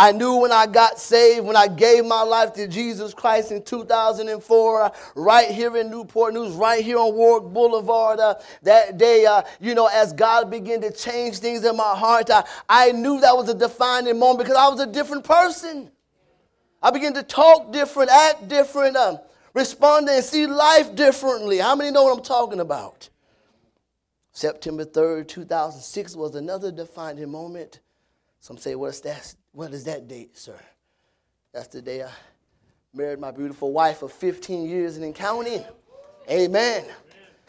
I 0.00 0.12
knew 0.12 0.36
when 0.36 0.52
I 0.52 0.66
got 0.66 1.00
saved, 1.00 1.44
when 1.44 1.56
I 1.56 1.66
gave 1.66 2.04
my 2.06 2.22
life 2.22 2.52
to 2.52 2.68
Jesus 2.68 3.12
Christ 3.12 3.50
in 3.50 3.64
2004, 3.64 4.82
uh, 4.82 4.90
right 5.16 5.50
here 5.50 5.76
in 5.76 5.90
Newport 5.90 6.34
News, 6.34 6.54
right 6.54 6.84
here 6.84 6.98
on 6.98 7.16
Warwick 7.16 7.52
Boulevard, 7.52 8.20
uh, 8.20 8.36
that 8.62 8.96
day, 8.96 9.26
uh, 9.26 9.42
you 9.60 9.74
know, 9.74 9.86
as 9.86 10.12
God 10.12 10.52
began 10.52 10.80
to 10.82 10.92
change 10.92 11.38
things 11.38 11.64
in 11.64 11.76
my 11.76 11.96
heart, 11.96 12.30
I 12.68 12.92
knew 12.92 13.20
that 13.20 13.36
was 13.36 13.48
a 13.48 13.54
defining 13.54 14.20
moment 14.20 14.46
because 14.46 14.56
I 14.56 14.68
was 14.68 14.78
a 14.78 14.86
different 14.86 15.24
person. 15.24 15.90
I 16.80 16.92
began 16.92 17.12
to 17.14 17.24
talk 17.24 17.72
different, 17.72 18.10
act 18.10 18.46
different, 18.46 18.96
um, 18.96 19.18
respond 19.52 20.08
and 20.08 20.24
see 20.24 20.46
life 20.46 20.94
differently. 20.94 21.58
How 21.58 21.74
many 21.74 21.90
know 21.90 22.04
what 22.04 22.16
I'm 22.16 22.24
talking 22.24 22.60
about? 22.60 23.08
September 24.30 24.84
3rd, 24.84 25.26
2006 25.26 26.14
was 26.14 26.36
another 26.36 26.70
defining 26.70 27.28
moment. 27.32 27.80
Some 28.38 28.58
say, 28.58 28.76
what's 28.76 29.00
that? 29.00 29.34
What 29.58 29.74
is 29.74 29.82
that 29.86 30.06
date, 30.06 30.38
sir? 30.38 30.56
That's 31.52 31.66
the 31.66 31.82
day 31.82 32.04
I 32.04 32.10
married 32.94 33.18
my 33.18 33.32
beautiful 33.32 33.72
wife 33.72 34.02
of 34.02 34.12
15 34.12 34.68
years 34.68 34.96
and 34.98 35.12
counting. 35.12 35.64
Amen. 36.30 36.84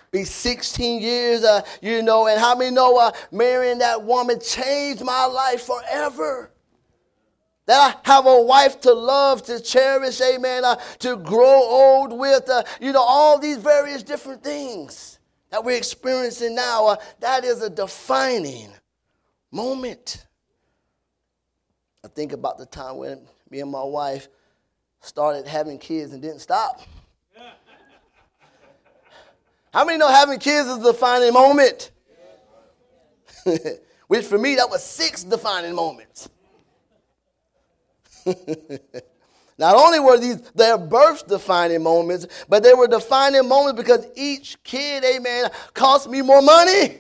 Be 0.10 0.24
16 0.24 1.04
years, 1.04 1.44
uh, 1.44 1.62
you 1.84 2.02
know, 2.02 2.26
and 2.26 2.40
how 2.40 2.56
many 2.56 2.72
know 2.72 2.98
uh, 2.98 3.12
marrying 3.32 3.78
that 3.78 4.02
woman 4.02 4.40
changed 4.40 5.06
my 5.06 5.26
life 5.26 5.68
forever? 5.68 6.50
That 7.68 8.02
I 8.04 8.10
have 8.12 8.26
a 8.26 8.42
wife 8.42 8.82
to 8.82 8.92
love, 8.92 9.44
to 9.44 9.60
cherish, 9.60 10.20
amen, 10.20 10.66
uh, 10.66 10.78
to 11.02 11.16
grow 11.16 11.62
old 11.62 12.12
with, 12.12 12.50
uh, 12.50 12.64
you 12.82 12.92
know, 12.92 13.04
all 13.04 13.38
these 13.38 13.58
various 13.58 14.02
different 14.02 14.44
things 14.44 15.20
that 15.52 15.64
we're 15.64 15.78
experiencing 15.78 16.56
now. 16.56 16.88
Uh, 16.88 16.96
that 17.20 17.46
is 17.46 17.62
a 17.62 17.70
defining 17.70 18.72
moment. 19.52 20.26
I 22.04 22.08
think 22.08 22.32
about 22.32 22.58
the 22.58 22.66
time 22.66 22.98
when 22.98 23.28
me 23.50 23.60
and 23.60 23.70
my 23.70 23.84
wife 23.84 24.28
started 25.02 25.46
having 25.48 25.78
kids 25.78 26.14
and 26.14 26.22
didn't 26.22 26.40
stop. 26.40 26.82
How 29.74 29.86
many 29.86 29.98
know 29.98 30.08
having 30.08 30.40
kids 30.40 30.68
is 30.68 30.78
a 30.78 30.92
defining 30.92 31.34
moment? 31.34 31.92
Which 34.08 34.26
for 34.26 34.38
me, 34.38 34.56
that 34.56 34.70
was 34.70 34.84
six 34.84 35.24
defining 35.24 35.76
moments. 35.76 36.30
Not 39.58 39.76
only 39.76 40.00
were 40.00 40.18
these 40.18 40.42
their 40.52 40.78
birth 40.78 41.28
defining 41.28 41.84
moments, 41.84 42.28
but 42.48 42.64
they 42.64 42.74
were 42.74 42.88
defining 42.88 43.48
moments 43.48 43.80
because 43.80 44.08
each 44.16 44.62
kid, 44.64 45.04
amen, 45.04 45.52
cost 45.74 46.10
me 46.10 46.22
more 46.22 46.42
money. 46.42 47.00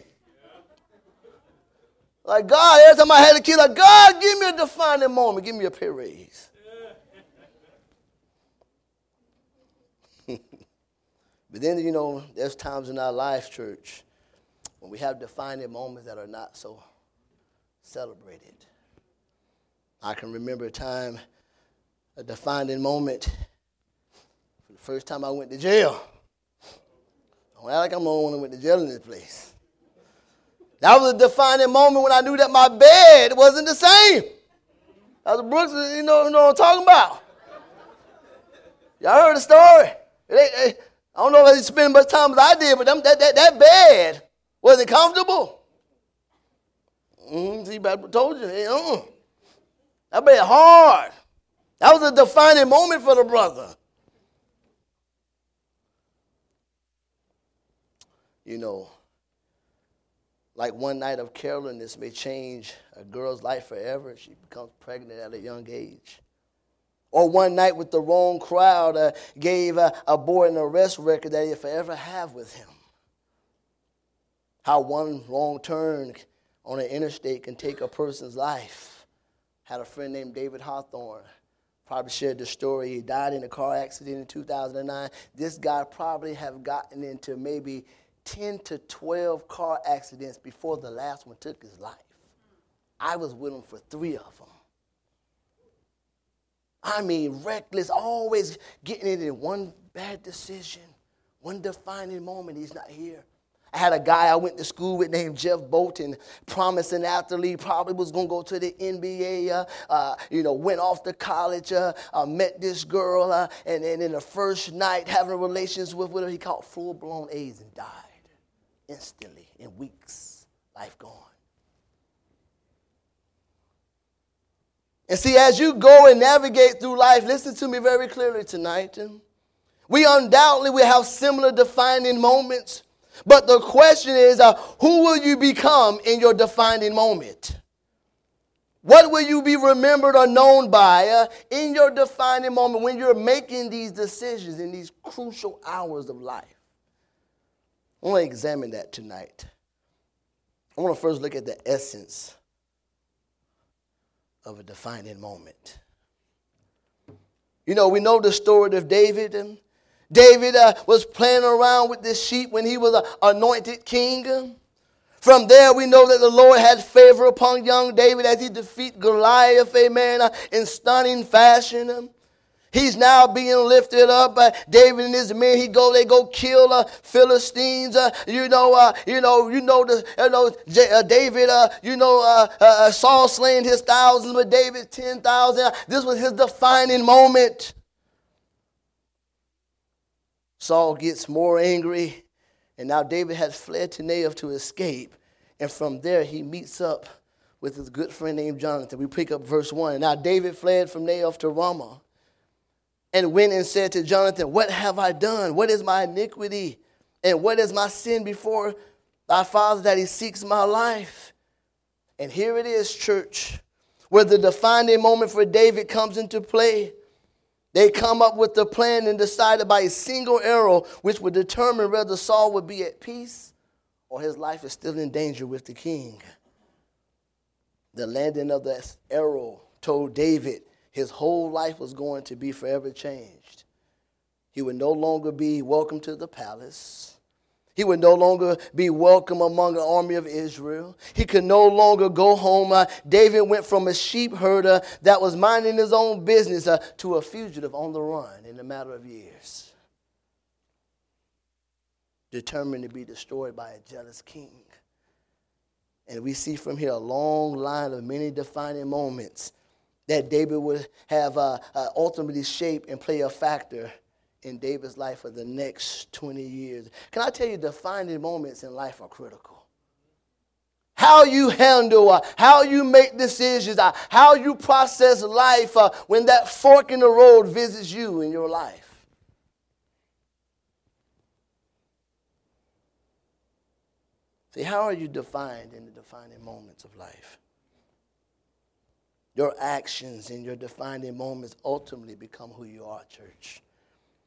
Like 2.29 2.45
God, 2.45 2.79
every 2.85 3.01
time 3.01 3.11
I 3.11 3.21
had 3.21 3.35
a 3.35 3.41
kid, 3.41 3.57
like 3.57 3.75
God, 3.75 4.21
give 4.21 4.37
me 4.37 4.49
a 4.49 4.55
defining 4.55 5.11
moment, 5.11 5.43
give 5.43 5.55
me 5.55 5.65
a 5.65 5.71
pay 5.71 5.89
raise. 5.89 6.51
but 10.27 10.39
then, 11.49 11.79
you 11.79 11.91
know, 11.91 12.23
there's 12.35 12.53
times 12.53 12.89
in 12.89 12.99
our 12.99 13.11
life, 13.11 13.49
church, 13.49 14.03
when 14.79 14.91
we 14.91 14.99
have 14.99 15.19
defining 15.19 15.71
moments 15.71 16.07
that 16.07 16.19
are 16.19 16.27
not 16.27 16.55
so 16.55 16.83
celebrated. 17.81 18.53
I 20.03 20.13
can 20.13 20.31
remember 20.31 20.65
a 20.65 20.71
time, 20.71 21.17
a 22.15 22.23
defining 22.23 22.79
moment, 22.79 23.23
for 24.67 24.73
the 24.73 24.79
first 24.79 25.07
time 25.07 25.25
I 25.25 25.31
went 25.31 25.49
to 25.49 25.57
jail. 25.57 25.99
I 27.57 27.61
don't 27.61 27.71
act 27.71 27.79
like 27.79 27.93
I'm 27.93 28.03
the 28.03 28.09
only 28.11 28.33
one 28.33 28.41
went 28.41 28.53
to 28.53 28.61
jail 28.61 28.79
in 28.81 28.87
this 28.87 28.99
place. 28.99 29.55
That 30.79 30.99
was 30.99 31.13
a 31.13 31.17
defining 31.17 31.71
moment 31.71 32.03
when 32.03 32.11
I 32.11 32.21
knew 32.21 32.37
that 32.37 32.49
my 32.49 32.69
bed 32.69 33.35
wasn't 33.35 33.67
the 33.67 33.75
same. 33.75 34.23
That 35.25 35.37
was 35.37 35.41
Brooks, 35.41 35.71
you 35.95 36.03
know, 36.03 36.23
you 36.25 36.31
know 36.31 36.47
what 36.47 36.49
I'm 36.49 36.55
talking 36.55 36.83
about. 36.83 37.23
Y'all 39.01 39.13
heard 39.13 39.35
the 39.35 39.41
story. 39.41 39.89
I 40.31 40.75
don't 41.15 41.31
know 41.31 41.45
if 41.47 41.55
they 41.55 41.61
spent 41.61 41.87
as 41.87 41.93
much 41.93 42.09
time 42.09 42.31
as 42.31 42.37
I 42.37 42.55
did, 42.55 42.77
but 42.77 42.85
them, 42.85 43.01
that, 43.03 43.19
that, 43.19 43.35
that 43.35 43.59
bed 43.59 44.23
wasn't 44.61 44.89
comfortable. 44.89 45.61
Mm-hmm, 47.31 47.65
see, 47.65 47.79
I 47.83 47.95
told 48.09 48.39
you. 48.39 48.45
Uh-uh. 48.45 49.01
That 50.11 50.25
bed 50.25 50.39
hard. 50.41 51.11
That 51.79 51.93
was 51.93 52.11
a 52.11 52.15
defining 52.15 52.69
moment 52.69 53.03
for 53.03 53.15
the 53.15 53.23
brother. 53.23 53.75
You 58.45 58.57
know, 58.57 58.89
like 60.59 60.73
one 60.73 60.99
night 60.99 61.19
of 61.19 61.33
carelessness 61.33 61.97
may 61.97 62.09
change 62.09 62.73
a 62.97 63.03
girl's 63.05 63.41
life 63.41 63.67
forever. 63.67 64.13
She 64.17 64.35
becomes 64.41 64.71
pregnant 64.81 65.17
at 65.21 65.33
a 65.33 65.39
young 65.39 65.65
age. 65.69 66.19
Or 67.11 67.29
one 67.29 67.55
night 67.55 67.77
with 67.77 67.91
the 67.91 68.01
wrong 68.01 68.39
crowd 68.41 68.97
uh, 68.97 69.13
gave 69.39 69.77
uh, 69.77 69.91
a 70.05 70.17
boy 70.17 70.49
an 70.49 70.57
arrest 70.57 70.99
record 70.99 71.31
that 71.31 71.45
he'll 71.47 71.55
forever 71.55 71.95
have 71.95 72.33
with 72.33 72.53
him. 72.53 72.67
How 74.63 74.81
one 74.81 75.23
wrong 75.29 75.61
turn 75.63 76.13
on 76.65 76.81
an 76.81 76.87
interstate 76.87 77.43
can 77.43 77.55
take 77.55 77.79
a 77.79 77.87
person's 77.87 78.35
life. 78.35 79.05
Had 79.63 79.79
a 79.79 79.85
friend 79.85 80.11
named 80.11 80.35
David 80.35 80.59
Hawthorne. 80.59 81.23
Probably 81.87 82.11
shared 82.11 82.37
the 82.37 82.45
story. 82.45 82.95
He 82.95 82.99
died 82.99 83.31
in 83.31 83.45
a 83.45 83.47
car 83.47 83.77
accident 83.77 84.17
in 84.17 84.25
2009. 84.25 85.09
This 85.35 85.57
guy 85.57 85.85
probably 85.89 86.33
have 86.33 86.63
gotten 86.63 87.01
into 87.01 87.37
maybe 87.37 87.85
10 88.29 88.59
to 88.59 88.77
12 88.77 89.47
car 89.47 89.79
accidents 89.87 90.37
before 90.37 90.77
the 90.77 90.91
last 90.91 91.25
one 91.25 91.35
took 91.39 91.63
his 91.63 91.79
life. 91.79 91.95
I 92.99 93.15
was 93.15 93.33
with 93.33 93.53
him 93.53 93.63
for 93.63 93.79
three 93.89 94.17
of 94.17 94.37
them. 94.37 94.47
I 96.83 97.01
mean, 97.01 97.41
reckless, 97.43 97.89
always 97.89 98.59
getting 98.83 99.07
it 99.07 99.21
in 99.21 99.39
one 99.39 99.73
bad 99.93 100.21
decision, 100.21 100.83
one 101.39 101.59
defining 101.61 102.23
moment, 102.23 102.57
he's 102.57 102.75
not 102.75 102.87
here. 102.87 103.23
I 103.73 103.77
had 103.79 103.93
a 103.93 103.99
guy 103.99 104.27
I 104.27 104.35
went 104.35 104.57
to 104.57 104.63
school 104.63 104.97
with 104.97 105.09
named 105.09 105.35
Jeff 105.35 105.59
Bolton, 105.61 106.15
promising 106.45 107.05
athlete, 107.05 107.59
probably 107.59 107.93
was 107.93 108.11
going 108.11 108.27
to 108.27 108.29
go 108.29 108.41
to 108.43 108.59
the 108.59 108.75
NBA, 108.79 109.49
uh, 109.49 109.65
uh, 109.89 110.15
you 110.29 110.43
know, 110.43 110.53
went 110.53 110.79
off 110.79 111.01
to 111.03 111.13
college, 111.13 111.71
uh, 111.71 111.93
uh 112.13 112.25
met 112.27 112.61
this 112.61 112.83
girl, 112.83 113.31
uh, 113.31 113.47
and 113.65 113.83
then 113.83 114.01
in 114.01 114.11
the 114.11 114.21
first 114.21 114.71
night 114.71 115.07
having 115.07 115.39
relations 115.39 115.95
with, 115.95 116.11
with 116.11 116.23
her, 116.23 116.29
he 116.29 116.37
caught 116.37 116.63
full-blown 116.63 117.27
AIDS 117.31 117.61
and 117.61 117.73
died 117.73 118.08
instantly 118.89 119.47
in 119.59 119.75
weeks, 119.77 120.47
life 120.75 120.97
gone. 120.97 121.13
And 125.07 125.17
see, 125.17 125.37
as 125.37 125.59
you 125.59 125.73
go 125.73 126.07
and 126.09 126.19
navigate 126.19 126.79
through 126.79 126.97
life, 126.97 127.23
listen 127.23 127.55
to 127.55 127.67
me 127.67 127.79
very 127.79 128.07
clearly 128.07 128.43
tonight. 128.43 128.97
We 129.87 130.05
undoubtedly 130.07 130.69
will 130.69 130.85
have 130.85 131.05
similar 131.05 131.51
defining 131.51 132.19
moments. 132.21 132.83
But 133.25 133.47
the 133.47 133.59
question 133.59 134.15
is, 134.15 134.39
uh, 134.39 134.53
who 134.79 135.03
will 135.03 135.17
you 135.17 135.35
become 135.35 135.99
in 136.05 136.19
your 136.19 136.33
defining 136.33 136.93
moment? 136.93 137.59
What 138.81 139.11
will 139.11 139.21
you 139.21 139.41
be 139.41 139.55
remembered 139.55 140.15
or 140.15 140.25
known 140.25 140.69
by 140.69 141.07
uh, 141.07 141.27
in 141.49 141.75
your 141.75 141.91
defining 141.91 142.53
moment 142.53 142.83
when 142.83 142.97
you're 142.97 143.13
making 143.15 143.69
these 143.69 143.91
decisions 143.91 144.59
in 144.59 144.71
these 144.71 144.91
crucial 145.03 145.59
hours 145.65 146.07
of 146.09 146.17
life? 146.17 146.58
I 148.01 148.07
want 148.07 148.21
to 148.21 148.25
examine 148.25 148.71
that 148.71 148.91
tonight. 148.91 149.45
I 150.77 150.81
want 150.81 150.95
to 150.95 151.01
first 151.01 151.21
look 151.21 151.35
at 151.35 151.45
the 151.45 151.57
essence 151.67 152.35
of 154.45 154.59
a 154.59 154.63
defining 154.63 155.19
moment. 155.19 155.79
You 157.65 157.75
know, 157.75 157.89
we 157.89 157.99
know 157.99 158.19
the 158.19 158.31
story 158.31 158.75
of 158.77 158.87
David. 158.87 159.35
And 159.35 159.57
David 160.11 160.55
uh, 160.55 160.73
was 160.87 161.05
playing 161.05 161.43
around 161.43 161.89
with 161.89 162.01
this 162.01 162.25
sheep 162.25 162.51
when 162.51 162.65
he 162.65 162.77
was 162.77 162.93
an 162.93 163.03
anointed 163.35 163.85
king. 163.85 164.55
From 165.19 165.47
there, 165.47 165.73
we 165.73 165.85
know 165.85 166.07
that 166.07 166.19
the 166.19 166.29
Lord 166.29 166.59
had 166.59 166.81
favor 166.81 167.25
upon 167.25 167.65
young 167.65 167.93
David 167.93 168.25
as 168.25 168.39
he 168.39 168.47
defeat 168.47 168.97
Goliath, 168.97 169.75
amen, 169.75 170.21
uh, 170.21 170.29
in 170.53 170.65
stunning 170.65 171.25
fashion. 171.25 172.09
He's 172.71 172.95
now 172.95 173.25
being 173.25 173.57
lifted 173.57 174.09
up. 174.09 174.37
Uh, 174.37 174.51
David 174.69 175.05
and 175.05 175.13
his 175.13 175.33
men, 175.33 175.57
he 175.57 175.67
go, 175.67 175.91
they 175.91 176.05
go 176.05 176.27
kill 176.27 176.71
uh, 176.71 176.83
Philistines. 176.83 177.95
Uh, 177.95 178.11
you 178.27 178.47
know, 178.47 178.73
uh, 178.73 178.93
you 179.07 179.21
know, 179.21 179.49
you 179.49 179.61
know 179.61 179.83
the, 179.83 180.05
you 180.17 180.29
know, 180.29 180.55
J- 180.67 180.91
uh, 180.91 181.01
David. 181.01 181.49
Uh, 181.49 181.69
you 181.81 181.97
know, 181.97 182.47
Saul 182.91 183.27
slaying 183.27 183.63
his 183.63 183.81
thousands, 183.81 184.33
but 184.33 184.49
David 184.49 184.91
ten 184.91 185.19
thousand. 185.21 185.73
This 185.87 186.05
was 186.05 186.19
his 186.19 186.33
defining 186.33 187.03
moment. 187.03 187.73
Saul 190.59 190.93
gets 190.95 191.27
more 191.27 191.57
angry, 191.57 192.25
and 192.77 192.87
now 192.89 193.01
David 193.01 193.37
has 193.37 193.55
fled 193.59 193.91
to 193.93 194.03
Naioth 194.03 194.35
to 194.35 194.49
escape, 194.49 195.15
and 195.59 195.71
from 195.71 196.01
there 196.01 196.23
he 196.23 196.43
meets 196.43 196.81
up 196.81 197.07
with 197.61 197.75
his 197.77 197.89
good 197.89 198.11
friend 198.11 198.37
named 198.37 198.59
Jonathan. 198.59 198.99
We 198.99 199.07
pick 199.07 199.31
up 199.31 199.41
verse 199.41 199.73
one. 199.73 200.01
Now 200.01 200.15
David 200.15 200.55
fled 200.55 200.91
from 200.91 201.05
Naioth 201.05 201.37
to 201.39 201.49
Ramah 201.49 202.01
and 203.13 203.33
went 203.33 203.53
and 203.53 203.65
said 203.65 203.91
to 203.93 204.03
Jonathan, 204.03 204.51
What 204.51 204.69
have 204.69 204.99
I 204.99 205.11
done? 205.11 205.55
What 205.55 205.69
is 205.69 205.83
my 205.83 206.03
iniquity? 206.03 206.79
And 207.23 207.41
what 207.41 207.59
is 207.59 207.73
my 207.73 207.87
sin 207.87 208.23
before 208.23 208.75
thy 209.27 209.43
father 209.43 209.81
that 209.81 209.97
he 209.97 210.05
seeks 210.05 210.43
my 210.43 210.63
life? 210.63 211.33
And 212.17 212.31
here 212.31 212.57
it 212.57 212.65
is, 212.65 212.93
church, 212.93 213.59
where 214.09 214.25
the 214.25 214.37
defining 214.37 215.01
moment 215.01 215.31
for 215.31 215.45
David 215.45 215.87
comes 215.87 216.17
into 216.17 216.41
play. 216.41 216.93
They 217.73 217.91
come 217.91 218.21
up 218.21 218.35
with 218.35 218.55
the 218.55 218.65
plan 218.65 219.07
and 219.07 219.17
decided 219.17 219.67
by 219.67 219.81
a 219.81 219.89
single 219.89 220.39
arrow, 220.39 220.81
which 221.01 221.19
would 221.19 221.33
determine 221.33 221.91
whether 221.91 222.17
Saul 222.17 222.53
would 222.53 222.67
be 222.67 222.83
at 222.83 222.99
peace 222.99 223.53
or 224.09 224.19
his 224.19 224.37
life 224.37 224.63
is 224.63 224.73
still 224.73 224.97
in 224.97 225.11
danger 225.11 225.45
with 225.45 225.65
the 225.65 225.73
king. 225.73 226.21
The 227.93 228.07
landing 228.07 228.51
of 228.51 228.63
the 228.63 228.83
arrow 229.11 229.61
told 229.81 230.13
David 230.13 230.63
his 230.91 231.09
whole 231.11 231.51
life 231.51 231.79
was 231.79 231.93
going 231.93 232.23
to 232.23 232.35
be 232.35 232.51
forever 232.51 232.91
changed. 232.91 233.63
He 234.51 234.61
would 234.61 234.75
no 234.75 234.91
longer 234.91 235.31
be 235.31 235.61
welcome 235.61 235.99
to 236.01 236.15
the 236.15 236.27
palace. 236.27 237.15
He 237.75 237.83
would 237.85 238.01
no 238.01 238.13
longer 238.13 238.57
be 238.75 238.89
welcome 238.89 239.39
among 239.39 239.75
the 239.75 239.83
army 239.83 240.15
of 240.15 240.27
Israel. 240.27 240.97
He 241.13 241.23
could 241.23 241.45
no 241.45 241.65
longer 241.67 242.09
go 242.09 242.35
home. 242.35 242.73
Uh, 242.73 242.87
David 243.07 243.41
went 243.43 243.65
from 243.65 243.87
a 243.87 243.93
sheep 243.93 244.35
herder 244.35 244.81
that 245.03 245.21
was 245.21 245.35
minding 245.35 245.77
his 245.77 245.93
own 245.93 246.25
business 246.25 246.67
uh, 246.67 246.79
to 246.97 247.15
a 247.15 247.21
fugitive 247.21 247.73
on 247.73 247.93
the 247.93 248.01
run 248.01 248.43
in 248.43 248.59
a 248.59 248.63
matter 248.63 248.91
of 248.91 249.05
years. 249.05 249.71
Determined 252.31 252.83
to 252.83 252.89
be 252.89 253.05
destroyed 253.05 253.55
by 253.55 253.71
a 253.71 253.79
jealous 253.89 254.21
king. 254.21 254.51
And 256.07 256.21
we 256.21 256.33
see 256.33 256.57
from 256.57 256.75
here 256.75 256.91
a 256.91 256.97
long 256.97 257.55
line 257.55 257.93
of 257.93 258.03
many 258.03 258.29
defining 258.29 258.89
moments 258.89 259.53
that 260.09 260.27
David 260.27 260.57
would 260.57 260.87
have 261.05 261.37
uh, 261.37 261.59
uh, 261.75 261.87
ultimately 261.95 262.43
shape 262.43 262.85
and 262.89 262.99
play 262.99 263.21
a 263.21 263.29
factor 263.29 263.93
in 264.41 264.57
David's 264.57 264.97
life 264.97 265.19
for 265.19 265.29
the 265.29 265.45
next 265.45 266.11
20 266.13 266.41
years. 266.41 266.89
Can 267.11 267.21
I 267.21 267.29
tell 267.29 267.47
you, 267.47 267.57
defining 267.57 268.19
moments 268.19 268.63
in 268.63 268.73
life 268.73 269.01
are 269.01 269.07
critical. 269.07 269.63
How 270.95 271.25
you 271.25 271.49
handle, 271.49 272.09
uh, 272.09 272.21
how 272.37 272.63
you 272.63 272.83
make 272.83 273.19
decisions, 273.19 273.77
uh, 273.77 273.91
how 274.09 274.33
you 274.33 274.55
process 274.55 275.21
life 275.21 275.77
uh, 275.77 275.91
when 276.07 276.25
that 276.25 276.49
fork 276.49 276.89
in 276.89 277.01
the 277.01 277.09
road 277.09 277.47
visits 277.47 277.93
you 277.93 278.21
in 278.21 278.31
your 278.31 278.49
life. 278.49 279.05
See, 284.55 284.63
how 284.63 284.81
are 284.81 284.93
you 284.93 285.07
defined 285.07 285.75
in 285.75 285.85
the 285.85 285.91
defining 285.91 286.43
moments 286.43 286.83
of 286.83 286.95
life? 286.95 287.37
Your 289.35 289.53
actions 289.59 290.29
and 290.29 290.43
your 290.43 290.55
defining 290.55 291.17
moments 291.17 291.55
ultimately 291.63 292.15
become 292.15 292.49
who 292.49 292.65
you 292.65 292.85
are, 292.85 293.03
church. 293.09 293.61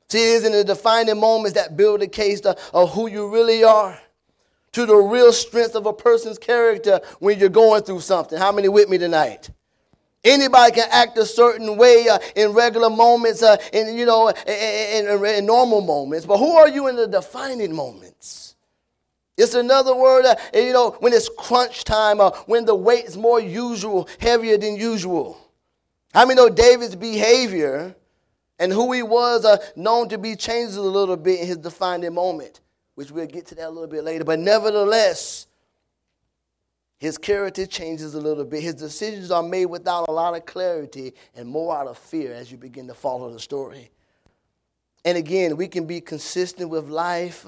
See, 0.09 0.23
it 0.23 0.37
is 0.37 0.45
in 0.45 0.53
the 0.53 0.65
defining 0.65 1.19
moments 1.19 1.55
that 1.55 1.77
build 1.77 2.03
a 2.03 2.07
case 2.07 2.41
of 2.41 2.93
who 2.93 3.09
you 3.09 3.29
really 3.33 3.65
are 3.65 3.99
to 4.73 4.87
the 4.87 4.97
real 4.97 5.33
strength 5.33 5.75
of 5.75 5.87
a 5.87 5.93
person's 5.93 6.39
character 6.39 7.01
when 7.19 7.39
you're 7.39 7.49
going 7.49 7.83
through 7.83 8.01
something. 8.01 8.39
How 8.39 8.53
many 8.53 8.69
with 8.69 8.89
me 8.89 8.99
tonight? 8.99 9.51
Anybody 10.25 10.73
can 10.73 10.89
act 10.91 11.19
a 11.19 11.27
certain 11.27 11.77
way 11.77 12.09
uh, 12.09 12.19
in 12.37 12.53
regular 12.53 12.89
moments, 12.89 13.43
uh, 13.43 13.57
in 13.73 13.97
you 13.97 14.07
know, 14.07 14.29
in, 14.29 15.07
in, 15.09 15.25
in, 15.25 15.47
normal 15.47 15.81
moments. 15.81 16.27
But 16.27 16.39
who 16.39 16.53
are 16.53 16.69
you 16.69 16.87
in 16.87 16.97
the 16.97 17.09
defining 17.09 17.75
moments? 17.75 18.42
It's 19.37 19.55
another 19.55 19.95
word, 19.95 20.27
uh, 20.27 20.37
you 20.55 20.73
know, 20.73 20.91
when 21.01 21.13
it's 21.13 21.31
crunch 21.39 21.85
time, 21.85 22.21
uh, 22.21 22.31
when 22.47 22.65
the 22.65 22.75
weight 22.75 23.07
is 23.07 23.17
more 23.17 23.41
usual, 23.41 24.09
heavier 24.21 24.59
than 24.59 24.77
usual. 24.77 25.39
How 26.13 26.27
many 26.27 26.37
know 26.37 26.51
David's 26.51 26.95
behavior 26.95 27.97
and 28.59 28.73
who 28.73 28.93
he 28.93 29.03
was 29.03 29.45
uh, 29.45 29.57
known 29.75 30.09
to 30.11 30.19
be 30.19 30.37
changes 30.37 30.77
a 30.77 30.83
little 30.83 31.17
bit 31.17 31.41
in 31.41 31.47
his 31.47 31.57
defining 31.57 32.15
moment, 32.15 32.61
which 32.95 33.11
we'll 33.11 33.27
get 33.27 33.47
to 33.47 33.55
that 33.55 33.69
a 33.69 33.71
little 33.71 33.89
bit 33.89 34.05
later. 34.05 34.23
But 34.25 34.39
nevertheless, 34.39 35.47
his 36.99 37.19
character 37.19 37.67
changes 37.67 38.15
a 38.15 38.21
little 38.21 38.45
bit. 38.45 38.63
His 38.63 38.75
decisions 38.75 39.31
are 39.31 39.43
made 39.43 39.67
without 39.67 40.09
a 40.09 40.13
lot 40.13 40.37
of 40.37 40.47
clarity 40.47 41.15
and 41.35 41.49
more 41.49 41.77
out 41.77 41.89
of 41.89 41.99
fear 41.99 42.33
as 42.33 42.53
you 42.53 42.59
begin 42.59 42.87
to 42.87 42.95
follow 42.95 43.33
the 43.33 43.41
story. 43.41 43.91
And 45.05 45.19
again, 45.19 45.57
we 45.57 45.67
can 45.67 45.87
be 45.87 46.01
consistent 46.01 46.71
with 46.71 46.89
life 46.89 47.45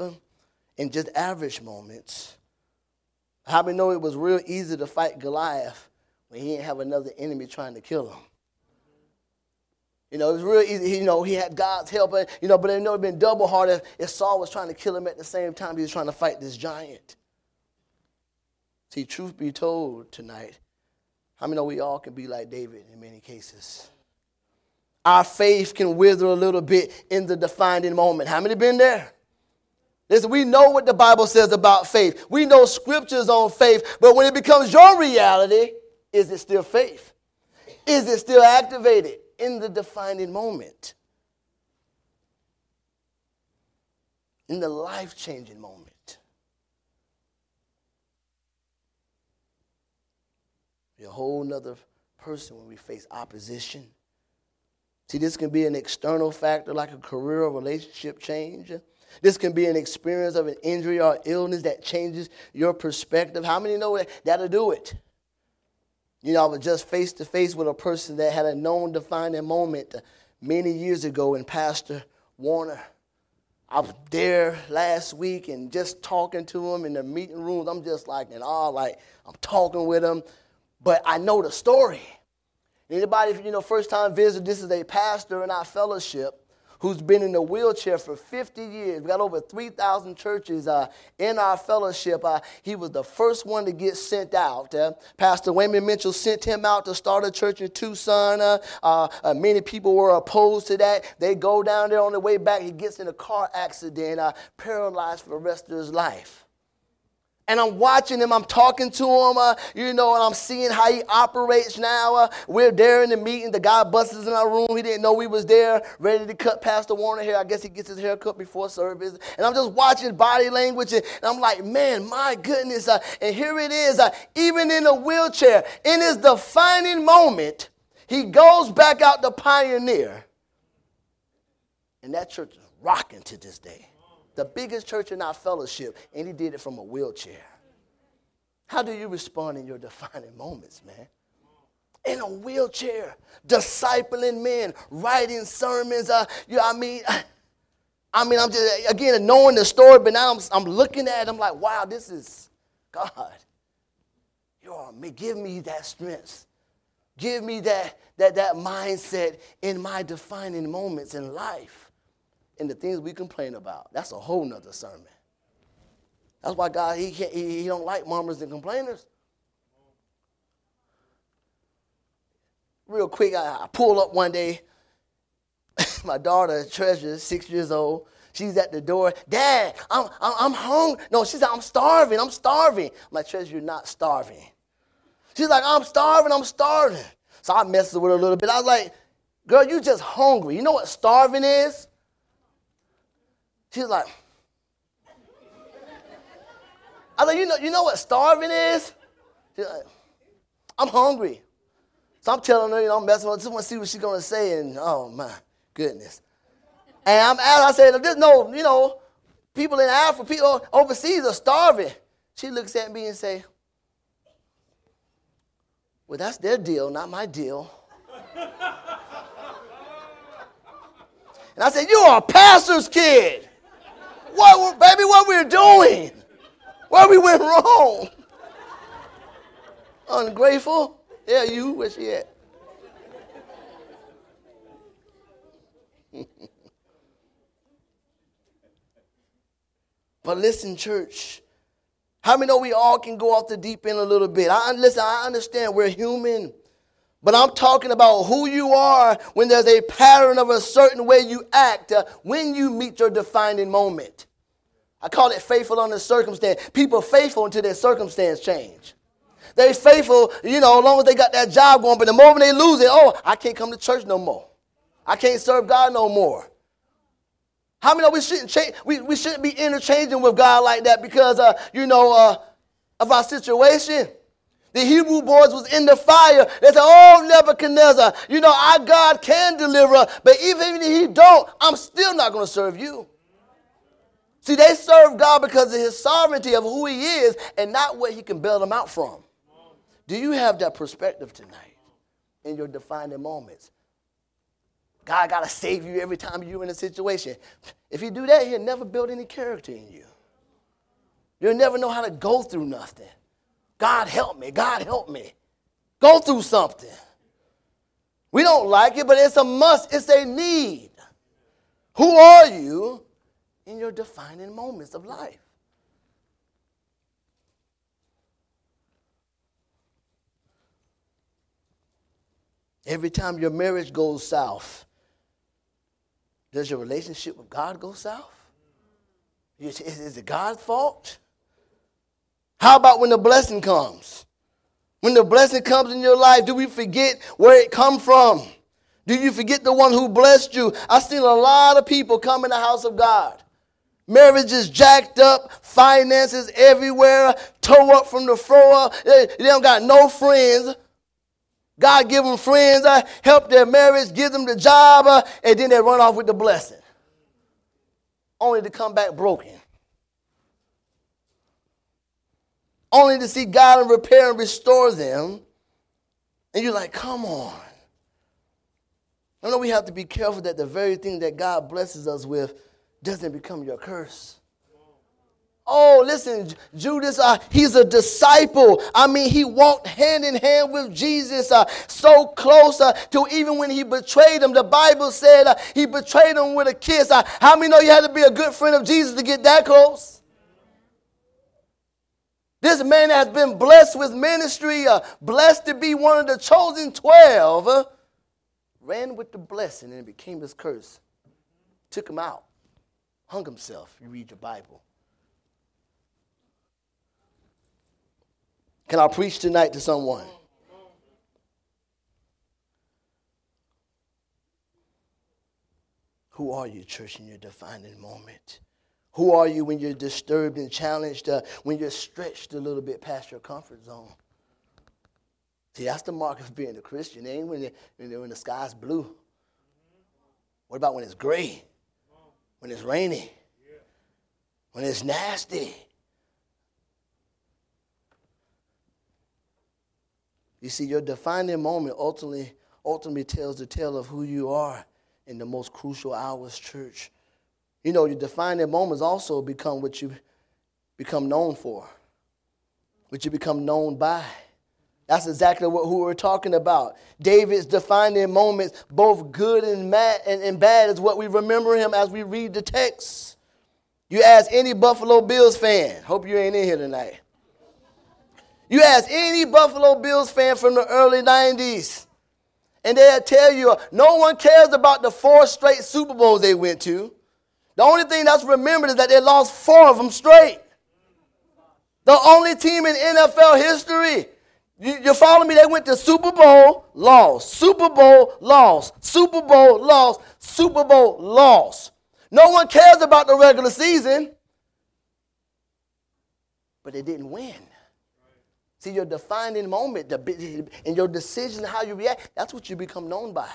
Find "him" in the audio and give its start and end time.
8.09-8.19, 14.97-15.09, 76.75-76.85, 80.05-80.23, 96.45-96.65, 108.21-108.33, 109.05-109.37, 384.43-384.53, 386.37-386.55, 402.09-402.19, 461.77-461.93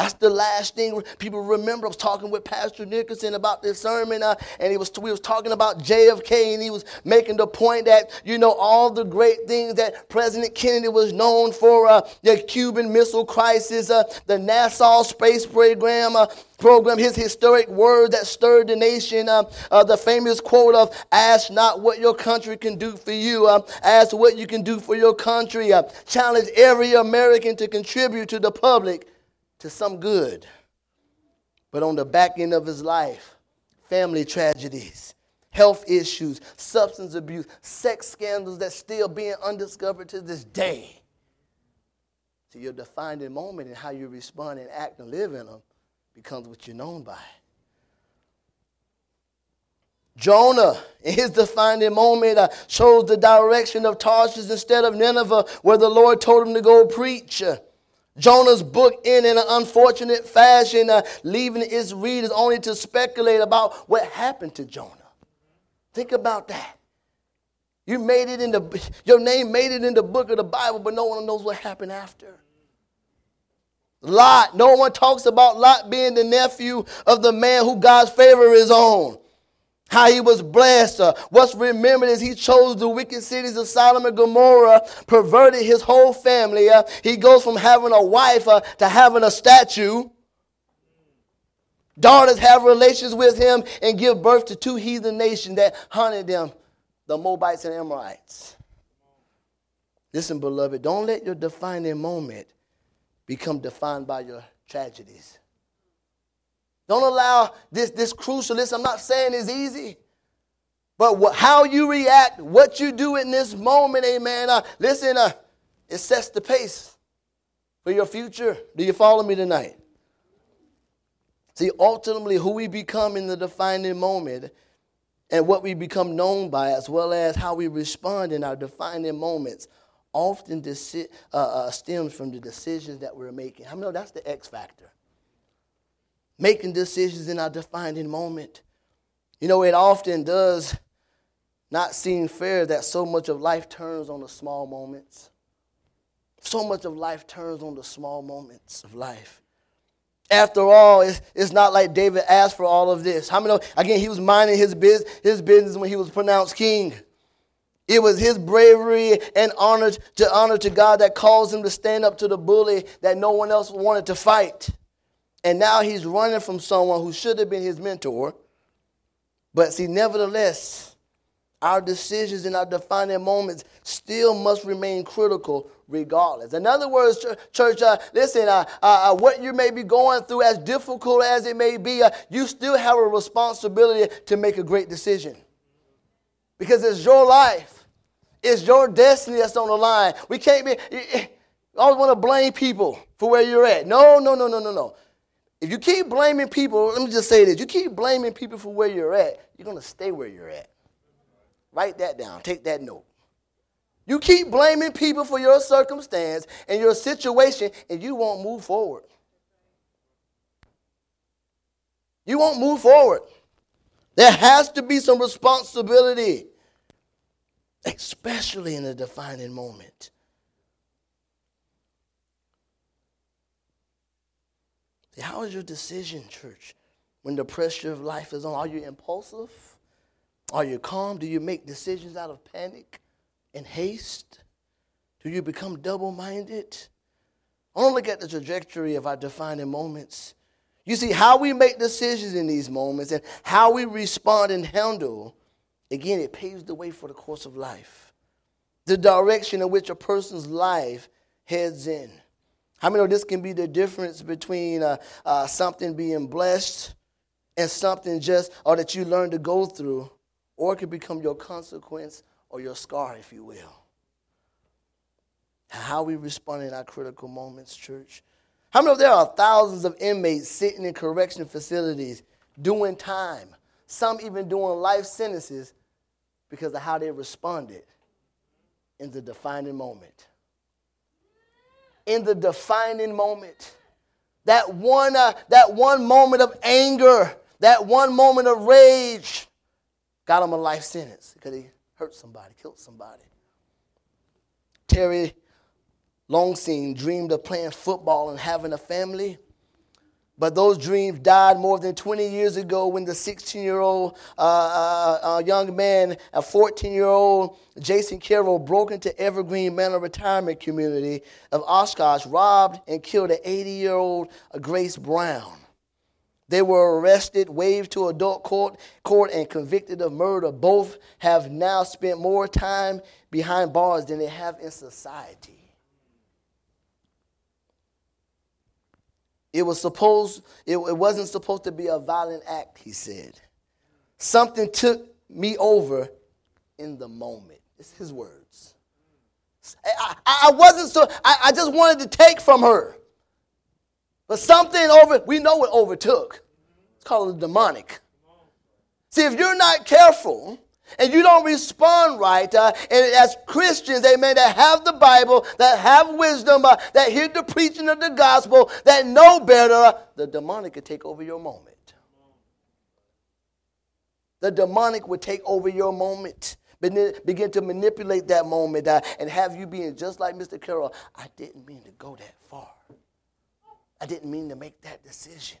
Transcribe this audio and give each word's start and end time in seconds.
That's 0.00 0.14
the 0.14 0.30
last 0.30 0.76
thing 0.76 1.02
people 1.18 1.42
remember. 1.42 1.86
I 1.86 1.88
was 1.88 1.96
talking 1.98 2.30
with 2.30 2.42
Pastor 2.42 2.86
Nicholson 2.86 3.34
about 3.34 3.62
this 3.62 3.82
sermon, 3.82 4.22
uh, 4.22 4.34
and 4.58 4.70
he 4.70 4.78
was 4.78 4.90
we 4.98 5.10
was 5.10 5.20
talking 5.20 5.52
about 5.52 5.80
JFK, 5.80 6.54
and 6.54 6.62
he 6.62 6.70
was 6.70 6.86
making 7.04 7.36
the 7.36 7.46
point 7.46 7.84
that 7.84 8.22
you 8.24 8.38
know 8.38 8.52
all 8.52 8.88
the 8.90 9.04
great 9.04 9.46
things 9.46 9.74
that 9.74 10.08
President 10.08 10.54
Kennedy 10.54 10.88
was 10.88 11.12
known 11.12 11.52
for, 11.52 11.86
uh, 11.86 12.00
the 12.22 12.38
Cuban 12.38 12.90
Missile 12.90 13.26
Crisis, 13.26 13.90
uh, 13.90 14.04
the 14.24 14.38
NASA 14.38 15.04
space 15.04 15.44
program, 15.44 16.16
uh, 16.16 16.28
program, 16.58 16.96
his 16.96 17.14
historic 17.14 17.68
word 17.68 18.12
that 18.12 18.26
stirred 18.26 18.68
the 18.68 18.76
nation, 18.76 19.28
uh, 19.28 19.42
uh, 19.70 19.84
the 19.84 19.98
famous 19.98 20.40
quote 20.40 20.74
of, 20.74 20.96
ask 21.12 21.50
not 21.50 21.82
what 21.82 21.98
your 21.98 22.14
country 22.14 22.56
can 22.56 22.78
do 22.78 22.96
for 22.96 23.12
you, 23.12 23.46
ask 23.82 24.14
what 24.16 24.38
you 24.38 24.46
can 24.46 24.62
do 24.62 24.80
for 24.80 24.96
your 24.96 25.14
country. 25.14 25.72
Challenge 26.06 26.48
every 26.56 26.94
American 26.94 27.54
to 27.56 27.68
contribute 27.68 28.30
to 28.30 28.40
the 28.40 28.50
public 28.50 29.09
to 29.60 29.70
some 29.70 30.00
good. 30.00 30.46
But 31.70 31.82
on 31.82 31.94
the 31.94 32.04
back 32.04 32.32
end 32.38 32.52
of 32.52 32.66
his 32.66 32.82
life, 32.82 33.36
family 33.88 34.24
tragedies, 34.24 35.14
health 35.50 35.84
issues, 35.88 36.40
substance 36.56 37.14
abuse, 37.14 37.46
sex 37.62 38.08
scandals 38.08 38.58
that 38.58 38.72
still 38.72 39.08
being 39.08 39.34
undiscovered 39.42 40.08
to 40.08 40.20
this 40.20 40.44
day. 40.44 41.00
See, 42.52 42.58
your 42.58 42.72
defining 42.72 43.32
moment 43.32 43.68
and 43.68 43.76
how 43.76 43.90
you 43.90 44.08
respond 44.08 44.58
and 44.58 44.68
act 44.70 44.98
and 44.98 45.10
live 45.10 45.34
in 45.34 45.46
them 45.46 45.62
becomes 46.14 46.48
what 46.48 46.66
you're 46.66 46.76
known 46.76 47.02
by. 47.04 47.18
Jonah, 50.16 50.76
in 51.02 51.14
his 51.14 51.30
defining 51.30 51.94
moment, 51.94 52.36
uh, 52.36 52.48
chose 52.66 53.06
the 53.06 53.16
direction 53.16 53.86
of 53.86 53.98
Tarshish 53.98 54.50
instead 54.50 54.84
of 54.84 54.94
Nineveh, 54.94 55.46
where 55.62 55.78
the 55.78 55.88
Lord 55.88 56.20
told 56.20 56.46
him 56.46 56.54
to 56.54 56.60
go 56.60 56.84
preach. 56.84 57.42
Jonah's 58.20 58.62
book 58.62 59.00
in 59.04 59.24
an 59.24 59.38
unfortunate 59.48 60.28
fashion, 60.28 60.90
uh, 60.90 61.02
leaving 61.24 61.62
its 61.62 61.92
readers 61.92 62.30
only 62.30 62.60
to 62.60 62.76
speculate 62.76 63.40
about 63.40 63.74
what 63.88 64.04
happened 64.08 64.54
to 64.56 64.64
Jonah. 64.64 64.94
Think 65.92 66.12
about 66.12 66.48
that. 66.48 66.76
You 67.86 67.98
made 67.98 68.28
it 68.28 68.40
in 68.40 68.52
the 68.52 68.90
your 69.04 69.18
name 69.18 69.50
made 69.50 69.72
it 69.72 69.82
in 69.82 69.94
the 69.94 70.02
book 70.02 70.30
of 70.30 70.36
the 70.36 70.44
Bible, 70.44 70.78
but 70.78 70.94
no 70.94 71.06
one 71.06 71.26
knows 71.26 71.42
what 71.42 71.56
happened 71.56 71.90
after. 71.90 72.38
Lot, 74.02 74.56
no 74.56 74.74
one 74.76 74.92
talks 74.92 75.26
about 75.26 75.58
Lot 75.58 75.90
being 75.90 76.14
the 76.14 76.24
nephew 76.24 76.84
of 77.06 77.22
the 77.22 77.32
man 77.32 77.64
who 77.64 77.76
God's 77.76 78.10
favor 78.10 78.52
is 78.52 78.70
on. 78.70 79.18
How 79.90 80.08
he 80.08 80.20
was 80.20 80.40
blessed. 80.40 81.00
Uh, 81.00 81.14
what's 81.30 81.54
remembered 81.54 82.08
is 82.08 82.20
he 82.20 82.34
chose 82.34 82.76
the 82.76 82.88
wicked 82.88 83.22
cities 83.22 83.56
of 83.56 83.66
Sodom 83.66 84.06
and 84.06 84.16
Gomorrah, 84.16 84.82
perverted 85.08 85.62
his 85.62 85.82
whole 85.82 86.12
family. 86.12 86.70
Uh, 86.70 86.84
he 87.02 87.16
goes 87.16 87.42
from 87.42 87.56
having 87.56 87.92
a 87.92 88.02
wife 88.02 88.46
uh, 88.46 88.60
to 88.78 88.88
having 88.88 89.24
a 89.24 89.30
statue. 89.30 90.04
Daughters 91.98 92.38
have 92.38 92.62
relations 92.62 93.16
with 93.16 93.36
him 93.36 93.64
and 93.82 93.98
give 93.98 94.22
birth 94.22 94.46
to 94.46 94.56
two 94.56 94.76
heathen 94.76 95.18
nations 95.18 95.56
that 95.56 95.74
hunted 95.90 96.28
them 96.28 96.52
the 97.08 97.18
Moabites 97.18 97.64
and 97.64 97.74
Amorites. 97.74 98.56
Listen, 100.14 100.38
beloved, 100.38 100.82
don't 100.82 101.06
let 101.06 101.24
your 101.24 101.34
defining 101.34 102.00
moment 102.00 102.46
become 103.26 103.58
defined 103.58 104.06
by 104.06 104.20
your 104.20 104.44
tragedies. 104.68 105.39
Don't 106.90 107.04
allow 107.04 107.54
this, 107.70 107.90
this 107.90 108.12
crucial, 108.12 108.56
listen, 108.56 108.78
I'm 108.78 108.82
not 108.82 108.98
saying 108.98 109.32
it's 109.32 109.48
easy, 109.48 109.96
but 110.98 111.18
what, 111.18 111.36
how 111.36 111.62
you 111.62 111.88
react, 111.88 112.40
what 112.40 112.80
you 112.80 112.90
do 112.90 113.14
in 113.14 113.30
this 113.30 113.54
moment, 113.54 114.04
amen. 114.04 114.50
Uh, 114.50 114.62
listen, 114.80 115.16
uh, 115.16 115.30
it 115.88 115.98
sets 115.98 116.30
the 116.30 116.40
pace 116.40 116.98
for 117.84 117.92
your 117.92 118.06
future. 118.06 118.58
Do 118.74 118.82
you 118.82 118.92
follow 118.92 119.22
me 119.22 119.36
tonight? 119.36 119.76
See, 121.54 121.70
ultimately, 121.78 122.34
who 122.34 122.50
we 122.54 122.66
become 122.66 123.16
in 123.16 123.28
the 123.28 123.36
defining 123.36 123.96
moment 123.96 124.50
and 125.30 125.46
what 125.46 125.62
we 125.62 125.74
become 125.74 126.16
known 126.16 126.50
by, 126.50 126.72
as 126.72 126.88
well 126.88 127.12
as 127.12 127.36
how 127.36 127.54
we 127.54 127.68
respond 127.68 128.32
in 128.32 128.42
our 128.42 128.56
defining 128.56 129.16
moments, 129.16 129.68
often 130.12 130.60
uh, 130.66 131.04
uh, 131.36 131.70
stems 131.70 132.12
from 132.14 132.32
the 132.32 132.40
decisions 132.40 132.98
that 132.98 133.16
we're 133.16 133.30
making. 133.30 133.68
I 133.68 133.76
know 133.76 133.92
that's 133.92 134.10
the 134.10 134.28
X 134.28 134.48
factor? 134.48 134.90
Making 136.40 136.72
decisions 136.72 137.28
in 137.28 137.38
our 137.38 137.50
defining 137.50 138.08
moment. 138.08 138.62
You 139.40 139.48
know, 139.48 139.62
it 139.62 139.74
often 139.74 140.24
does 140.24 140.76
not 141.70 141.94
seem 141.94 142.28
fair 142.28 142.66
that 142.66 142.84
so 142.84 143.06
much 143.06 143.28
of 143.28 143.40
life 143.40 143.68
turns 143.68 144.10
on 144.10 144.20
the 144.20 144.28
small 144.28 144.66
moments. 144.66 145.30
So 146.40 146.66
much 146.66 146.84
of 146.84 146.96
life 146.96 147.26
turns 147.26 147.62
on 147.62 147.74
the 147.74 147.84
small 147.84 148.22
moments 148.22 148.82
of 148.82 148.94
life. 148.94 149.42
After 150.30 150.62
all, 150.62 151.02
it's, 151.02 151.52
not 151.52 151.72
like 151.72 151.92
David 151.92 152.22
asked 152.28 152.56
for 152.56 152.64
all 152.64 152.90
of 152.90 153.04
this. 153.04 153.28
How 153.28 153.40
many 153.40 153.58
again, 153.76 153.98
he 153.98 154.08
was 154.08 154.20
minding 154.20 154.56
his, 154.56 154.74
biz, 154.74 155.04
his 155.22 155.42
business 155.42 155.76
when 155.76 155.90
he 155.90 155.96
was 155.96 156.08
pronounced 156.08 156.56
king. 156.56 156.94
It 157.88 158.00
was 158.00 158.20
his 158.20 158.38
bravery 158.38 159.18
and 159.34 159.52
honor 159.58 159.90
to 159.90 160.32
honor 160.32 160.56
to 160.58 160.70
God 160.70 161.00
that 161.00 161.16
caused 161.16 161.52
him 161.52 161.64
to 161.64 161.70
stand 161.70 162.04
up 162.04 162.18
to 162.18 162.28
the 162.28 162.38
bully 162.38 162.86
that 163.02 163.16
no 163.16 163.32
one 163.32 163.50
else 163.50 163.70
wanted 163.70 164.06
to 164.06 164.14
fight. 164.14 164.70
And 165.42 165.58
now 165.58 165.80
he's 165.80 166.04
running 166.04 166.40
from 166.40 166.60
someone 166.60 167.00
who 167.02 167.12
should 167.12 167.38
have 167.38 167.48
been 167.48 167.62
his 167.62 167.78
mentor. 167.78 168.34
But 169.54 169.72
see, 169.72 169.86
nevertheless, 169.86 170.96
our 171.62 171.80
decisions 171.80 172.46
and 172.46 172.56
our 172.56 172.66
defining 172.66 173.22
moments 173.22 173.64
still 173.82 174.34
must 174.34 174.64
remain 174.64 175.04
critical 175.04 175.70
regardless. 175.88 176.54
In 176.54 176.66
other 176.66 176.88
words, 176.88 177.24
church, 177.52 177.82
uh, 177.82 177.98
listen, 178.14 178.48
uh, 178.48 178.64
uh, 178.82 179.12
uh, 179.12 179.16
what 179.16 179.42
you 179.42 179.52
may 179.52 179.70
be 179.70 179.82
going 179.82 180.22
through, 180.22 180.42
as 180.42 180.56
difficult 180.58 181.22
as 181.24 181.46
it 181.46 181.56
may 181.56 181.76
be, 181.76 182.02
uh, 182.02 182.10
you 182.30 182.46
still 182.46 182.76
have 182.76 182.96
a 182.96 183.02
responsibility 183.02 184.12
to 184.26 184.36
make 184.36 184.56
a 184.56 184.62
great 184.62 184.88
decision. 184.88 185.36
Because 186.58 186.84
it's 186.84 187.04
your 187.04 187.26
life, 187.26 187.84
it's 188.42 188.66
your 188.66 188.88
destiny 188.88 189.38
that's 189.38 189.56
on 189.56 189.68
the 189.68 189.74
line. 189.74 190.14
We 190.28 190.38
can't 190.38 190.64
be, 190.64 190.76
I 190.92 191.28
always 191.76 191.98
want 191.98 192.10
to 192.10 192.16
blame 192.16 192.52
people 192.52 192.98
for 193.18 193.30
where 193.30 193.42
you're 193.42 193.66
at. 193.66 193.86
No, 193.86 194.18
no, 194.18 194.34
no, 194.34 194.46
no, 194.46 194.60
no, 194.60 194.72
no. 194.72 194.94
If 195.60 195.70
you 195.70 195.78
keep 195.78 196.08
blaming 196.08 196.48
people, 196.48 196.88
let 196.88 197.02
me 197.02 197.10
just 197.10 197.28
say 197.28 197.44
this 197.44 197.60
you 197.60 197.66
keep 197.66 197.92
blaming 197.92 198.32
people 198.32 198.58
for 198.58 198.72
where 198.72 198.88
you're 198.88 199.14
at, 199.14 199.48
you're 199.56 199.64
going 199.64 199.76
to 199.76 199.82
stay 199.82 200.10
where 200.10 200.28
you're 200.28 200.48
at. 200.48 200.70
Write 201.72 201.98
that 201.98 202.18
down. 202.18 202.42
Take 202.42 202.64
that 202.64 202.82
note. 202.82 203.04
You 204.06 204.18
keep 204.18 204.50
blaming 204.50 204.92
people 204.92 205.24
for 205.24 205.38
your 205.38 205.60
circumstance 205.60 206.46
and 206.68 206.80
your 206.80 206.94
situation, 206.94 207.70
and 207.88 208.02
you 208.02 208.14
won't 208.14 208.42
move 208.42 208.64
forward. 208.64 209.04
You 212.26 212.38
won't 212.38 212.58
move 212.58 212.80
forward. 212.80 213.20
There 214.16 214.32
has 214.32 214.70
to 214.72 214.82
be 214.82 214.98
some 214.98 215.20
responsibility, 215.20 216.46
especially 217.84 218.74
in 218.74 218.84
a 218.84 218.94
defining 218.94 219.52
moment. 219.52 220.10
How 225.20 225.42
is 225.42 225.54
your 225.54 225.62
decision, 225.62 226.24
church, 226.28 226.74
when 227.22 227.36
the 227.36 227.44
pressure 227.44 227.92
of 227.92 228.00
life 228.00 228.32
is 228.32 228.44
on? 228.44 228.54
Are 228.54 228.66
you 228.66 228.82
impulsive? 228.84 229.50
Are 230.52 230.64
you 230.64 230.78
calm? 230.78 231.18
Do 231.18 231.26
you 231.26 231.40
make 231.40 231.66
decisions 231.66 232.16
out 232.16 232.30
of 232.30 232.44
panic 232.44 233.00
and 233.54 233.66
haste? 233.66 234.40
Do 235.22 235.30
you 235.30 235.42
become 235.42 235.80
double 235.80 236.12
minded? 236.12 236.76
I 237.76 237.88
look 237.88 238.08
at 238.08 238.20
the 238.20 238.28
trajectory 238.28 238.96
of 238.96 239.06
our 239.06 239.16
defining 239.16 239.70
moments. 239.70 240.34
You 240.84 240.96
see, 240.96 241.12
how 241.12 241.38
we 241.38 241.52
make 241.52 241.78
decisions 241.78 242.34
in 242.34 242.46
these 242.46 242.68
moments 242.68 243.12
and 243.12 243.22
how 243.42 243.72
we 243.72 243.84
respond 243.84 244.50
and 244.50 244.66
handle, 244.66 245.36
again, 245.90 246.20
it 246.20 246.32
paves 246.32 246.64
the 246.64 246.74
way 246.74 246.90
for 246.90 247.06
the 247.06 247.14
course 247.14 247.46
of 247.46 247.56
life. 247.56 248.12
The 248.86 248.96
direction 248.96 249.62
in 249.62 249.70
which 249.70 249.90
a 249.90 249.94
person's 249.94 250.46
life 250.46 251.08
heads 251.44 251.86
in. 251.86 252.10
How 252.80 252.88
many 252.88 253.02
know 253.02 253.06
this 253.06 253.24
can 253.24 253.42
be 253.42 253.52
the 253.52 253.68
difference 253.68 254.22
between 254.22 254.82
uh, 254.82 254.96
uh, 255.26 255.46
something 255.46 255.94
being 255.94 256.26
blessed 256.26 256.94
and 257.58 257.70
something 257.70 258.20
just, 258.20 258.52
or 258.64 258.74
that 258.76 258.94
you 258.94 259.04
learn 259.04 259.30
to 259.32 259.38
go 259.38 259.66
through, 259.66 260.10
or 260.56 260.72
it 260.72 260.76
could 260.76 260.88
become 260.88 261.20
your 261.20 261.34
consequence 261.34 262.22
or 262.48 262.62
your 262.62 262.74
scar, 262.74 263.18
if 263.18 263.34
you 263.34 263.44
will. 263.44 263.84
How 265.68 266.02
we 266.02 266.16
respond 266.16 266.62
in 266.62 266.72
our 266.72 266.84
critical 266.84 267.28
moments, 267.28 267.76
church. 267.76 268.22
How 268.70 268.80
many 268.80 268.92
of 268.92 268.98
there 268.98 269.10
are 269.10 269.30
thousands 269.36 269.84
of 269.84 269.94
inmates 270.00 270.48
sitting 270.48 270.86
in 270.86 270.94
correction 270.94 271.44
facilities 271.44 272.22
doing 272.62 272.96
time, 272.96 273.54
some 273.86 274.18
even 274.22 274.48
doing 274.48 274.78
life 274.80 275.04
sentences 275.04 275.74
because 276.48 276.72
of 276.72 276.80
how 276.80 276.96
they 276.96 277.10
responded 277.10 277.82
in 278.98 279.10
the 279.10 279.20
defining 279.20 279.76
moment. 279.76 280.28
In 282.10 282.24
the 282.24 282.34
defining 282.34 283.14
moment. 283.14 283.76
That 284.46 284.74
one, 284.74 285.14
uh, 285.14 285.34
that 285.50 285.74
one 285.74 286.04
moment 286.04 286.42
of 286.42 286.56
anger, 286.62 287.36
that 287.60 287.86
one 287.86 288.14
moment 288.14 288.48
of 288.48 288.62
rage, 288.62 289.46
got 290.26 290.42
him 290.42 290.52
a 290.52 290.56
life 290.56 290.82
sentence 290.82 291.32
because 291.34 291.54
he 291.54 291.66
hurt 291.94 292.14
somebody, 292.14 292.54
killed 292.60 292.78
somebody. 292.78 293.22
Terry 294.88 295.34
Longsing 296.30 296.94
dreamed 296.94 297.32
of 297.32 297.42
playing 297.42 297.72
football 297.72 298.30
and 298.30 298.38
having 298.38 298.72
a 298.72 298.78
family. 298.78 299.38
But 300.40 300.54
those 300.54 300.78
dreams 300.78 301.20
died 301.20 301.58
more 301.58 301.78
than 301.78 301.94
20 301.94 302.26
years 302.26 302.56
ago 302.56 302.86
when 302.86 303.04
the 303.04 303.14
16 303.14 303.62
year 303.62 303.80
old 303.80 304.16
uh, 304.38 304.40
uh, 304.40 305.18
uh, 305.22 305.42
young 305.44 305.76
man, 305.76 306.16
a 306.32 306.40
14 306.40 306.90
year 306.90 307.04
old 307.04 307.58
Jason 307.78 308.18
Carroll, 308.18 308.58
broke 308.58 308.90
into 308.90 309.16
Evergreen 309.20 309.76
Manor 309.76 309.98
Retirement 309.98 310.58
Community 310.58 311.20
of 311.52 311.62
Oshkosh, 311.66 312.24
robbed 312.24 312.80
and 312.88 313.02
killed 313.02 313.30
an 313.30 313.36
80 313.44 313.70
year 313.70 313.92
old 313.92 314.28
Grace 314.62 314.96
Brown. 314.96 315.58
They 316.48 316.62
were 316.62 316.98
arrested, 316.98 317.50
waived 317.50 317.92
to 317.92 318.08
adult 318.08 318.42
court, 318.42 318.80
court, 319.04 319.30
and 319.32 319.46
convicted 319.48 320.00
of 320.00 320.14
murder. 320.14 320.50
Both 320.50 320.96
have 321.18 321.50
now 321.50 321.82
spent 321.82 322.18
more 322.18 322.48
time 322.48 323.02
behind 323.30 323.74
bars 323.74 324.06
than 324.06 324.18
they 324.18 324.26
have 324.26 324.58
in 324.58 324.70
society. 324.70 325.59
It 329.52 329.62
was 329.62 329.80
supposed, 329.80 330.44
it, 330.66 330.76
it 330.76 330.96
wasn't 330.96 331.28
supposed 331.28 331.64
to 331.64 331.72
be 331.72 331.88
a 331.88 331.98
violent 331.98 332.42
act, 332.46 332.78
he 332.78 332.92
said. 332.92 333.40
Something 334.18 334.70
took 334.70 335.06
me 335.28 335.56
over 335.56 336.08
in 336.78 336.98
the 336.98 337.08
moment. 337.08 337.60
It's 337.78 337.92
his 337.92 338.12
words. 338.12 338.74
I, 339.84 340.14
I 340.26 340.50
wasn't 340.52 340.90
so, 340.90 341.06
I, 341.24 341.36
I 341.44 341.52
just 341.52 341.72
wanted 341.72 342.10
to 342.10 342.16
take 342.16 342.40
from 342.40 342.62
her. 342.62 342.96
But 344.28 344.38
something 344.38 344.80
over, 344.80 345.22
we 345.26 345.38
know 345.38 345.64
it 345.64 345.70
overtook. 345.72 346.42
It's 346.96 347.04
called 347.04 347.36
the 347.36 347.46
demonic. 347.46 348.00
See, 349.10 349.24
if 349.24 349.38
you're 349.38 349.56
not 349.56 349.86
careful, 349.86 350.58
and 350.98 351.12
you 351.12 351.22
don't 351.22 351.44
respond 351.44 352.20
right, 352.20 352.52
uh, 352.54 352.72
and 352.90 353.14
as 353.14 353.36
Christians, 353.46 354.04
amen, 354.04 354.36
that 354.36 354.56
have 354.56 354.84
the 354.84 354.92
Bible, 354.92 355.46
that 355.58 355.78
have 355.78 356.14
wisdom, 356.14 356.64
uh, 356.64 356.76
that 356.94 357.10
hear 357.10 357.28
the 357.28 357.42
preaching 357.42 357.88
of 357.88 358.00
the 358.00 358.10
gospel, 358.10 358.70
that 358.84 359.06
know 359.06 359.40
better, 359.40 359.98
the 360.16 360.26
demonic 360.26 360.74
could 360.74 360.84
take 360.84 361.04
over 361.04 361.22
your 361.22 361.40
moment. 361.40 361.76
The 364.40 364.50
demonic 364.50 365.06
would 365.06 365.20
take 365.20 365.42
over 365.44 365.68
your 365.68 365.92
moment 365.92 366.56
begin 366.80 367.50
to 367.50 367.60
manipulate 367.60 368.26
that 368.28 368.46
moment 368.46 368.88
uh, 368.88 369.00
and 369.18 369.28
have 369.28 369.54
you 369.54 369.66
being 369.66 369.94
just 369.94 370.18
like 370.18 370.34
Mr. 370.34 370.60
Carroll. 370.60 370.94
I 371.14 371.26
didn't 371.36 371.66
mean 371.66 371.82
to 371.82 371.90
go 371.92 372.16
that 372.16 372.34
far. 372.48 372.70
I 374.00 374.06
didn't 374.06 374.30
mean 374.30 374.48
to 374.48 374.56
make 374.56 374.80
that 374.82 375.04
decision. 375.04 375.58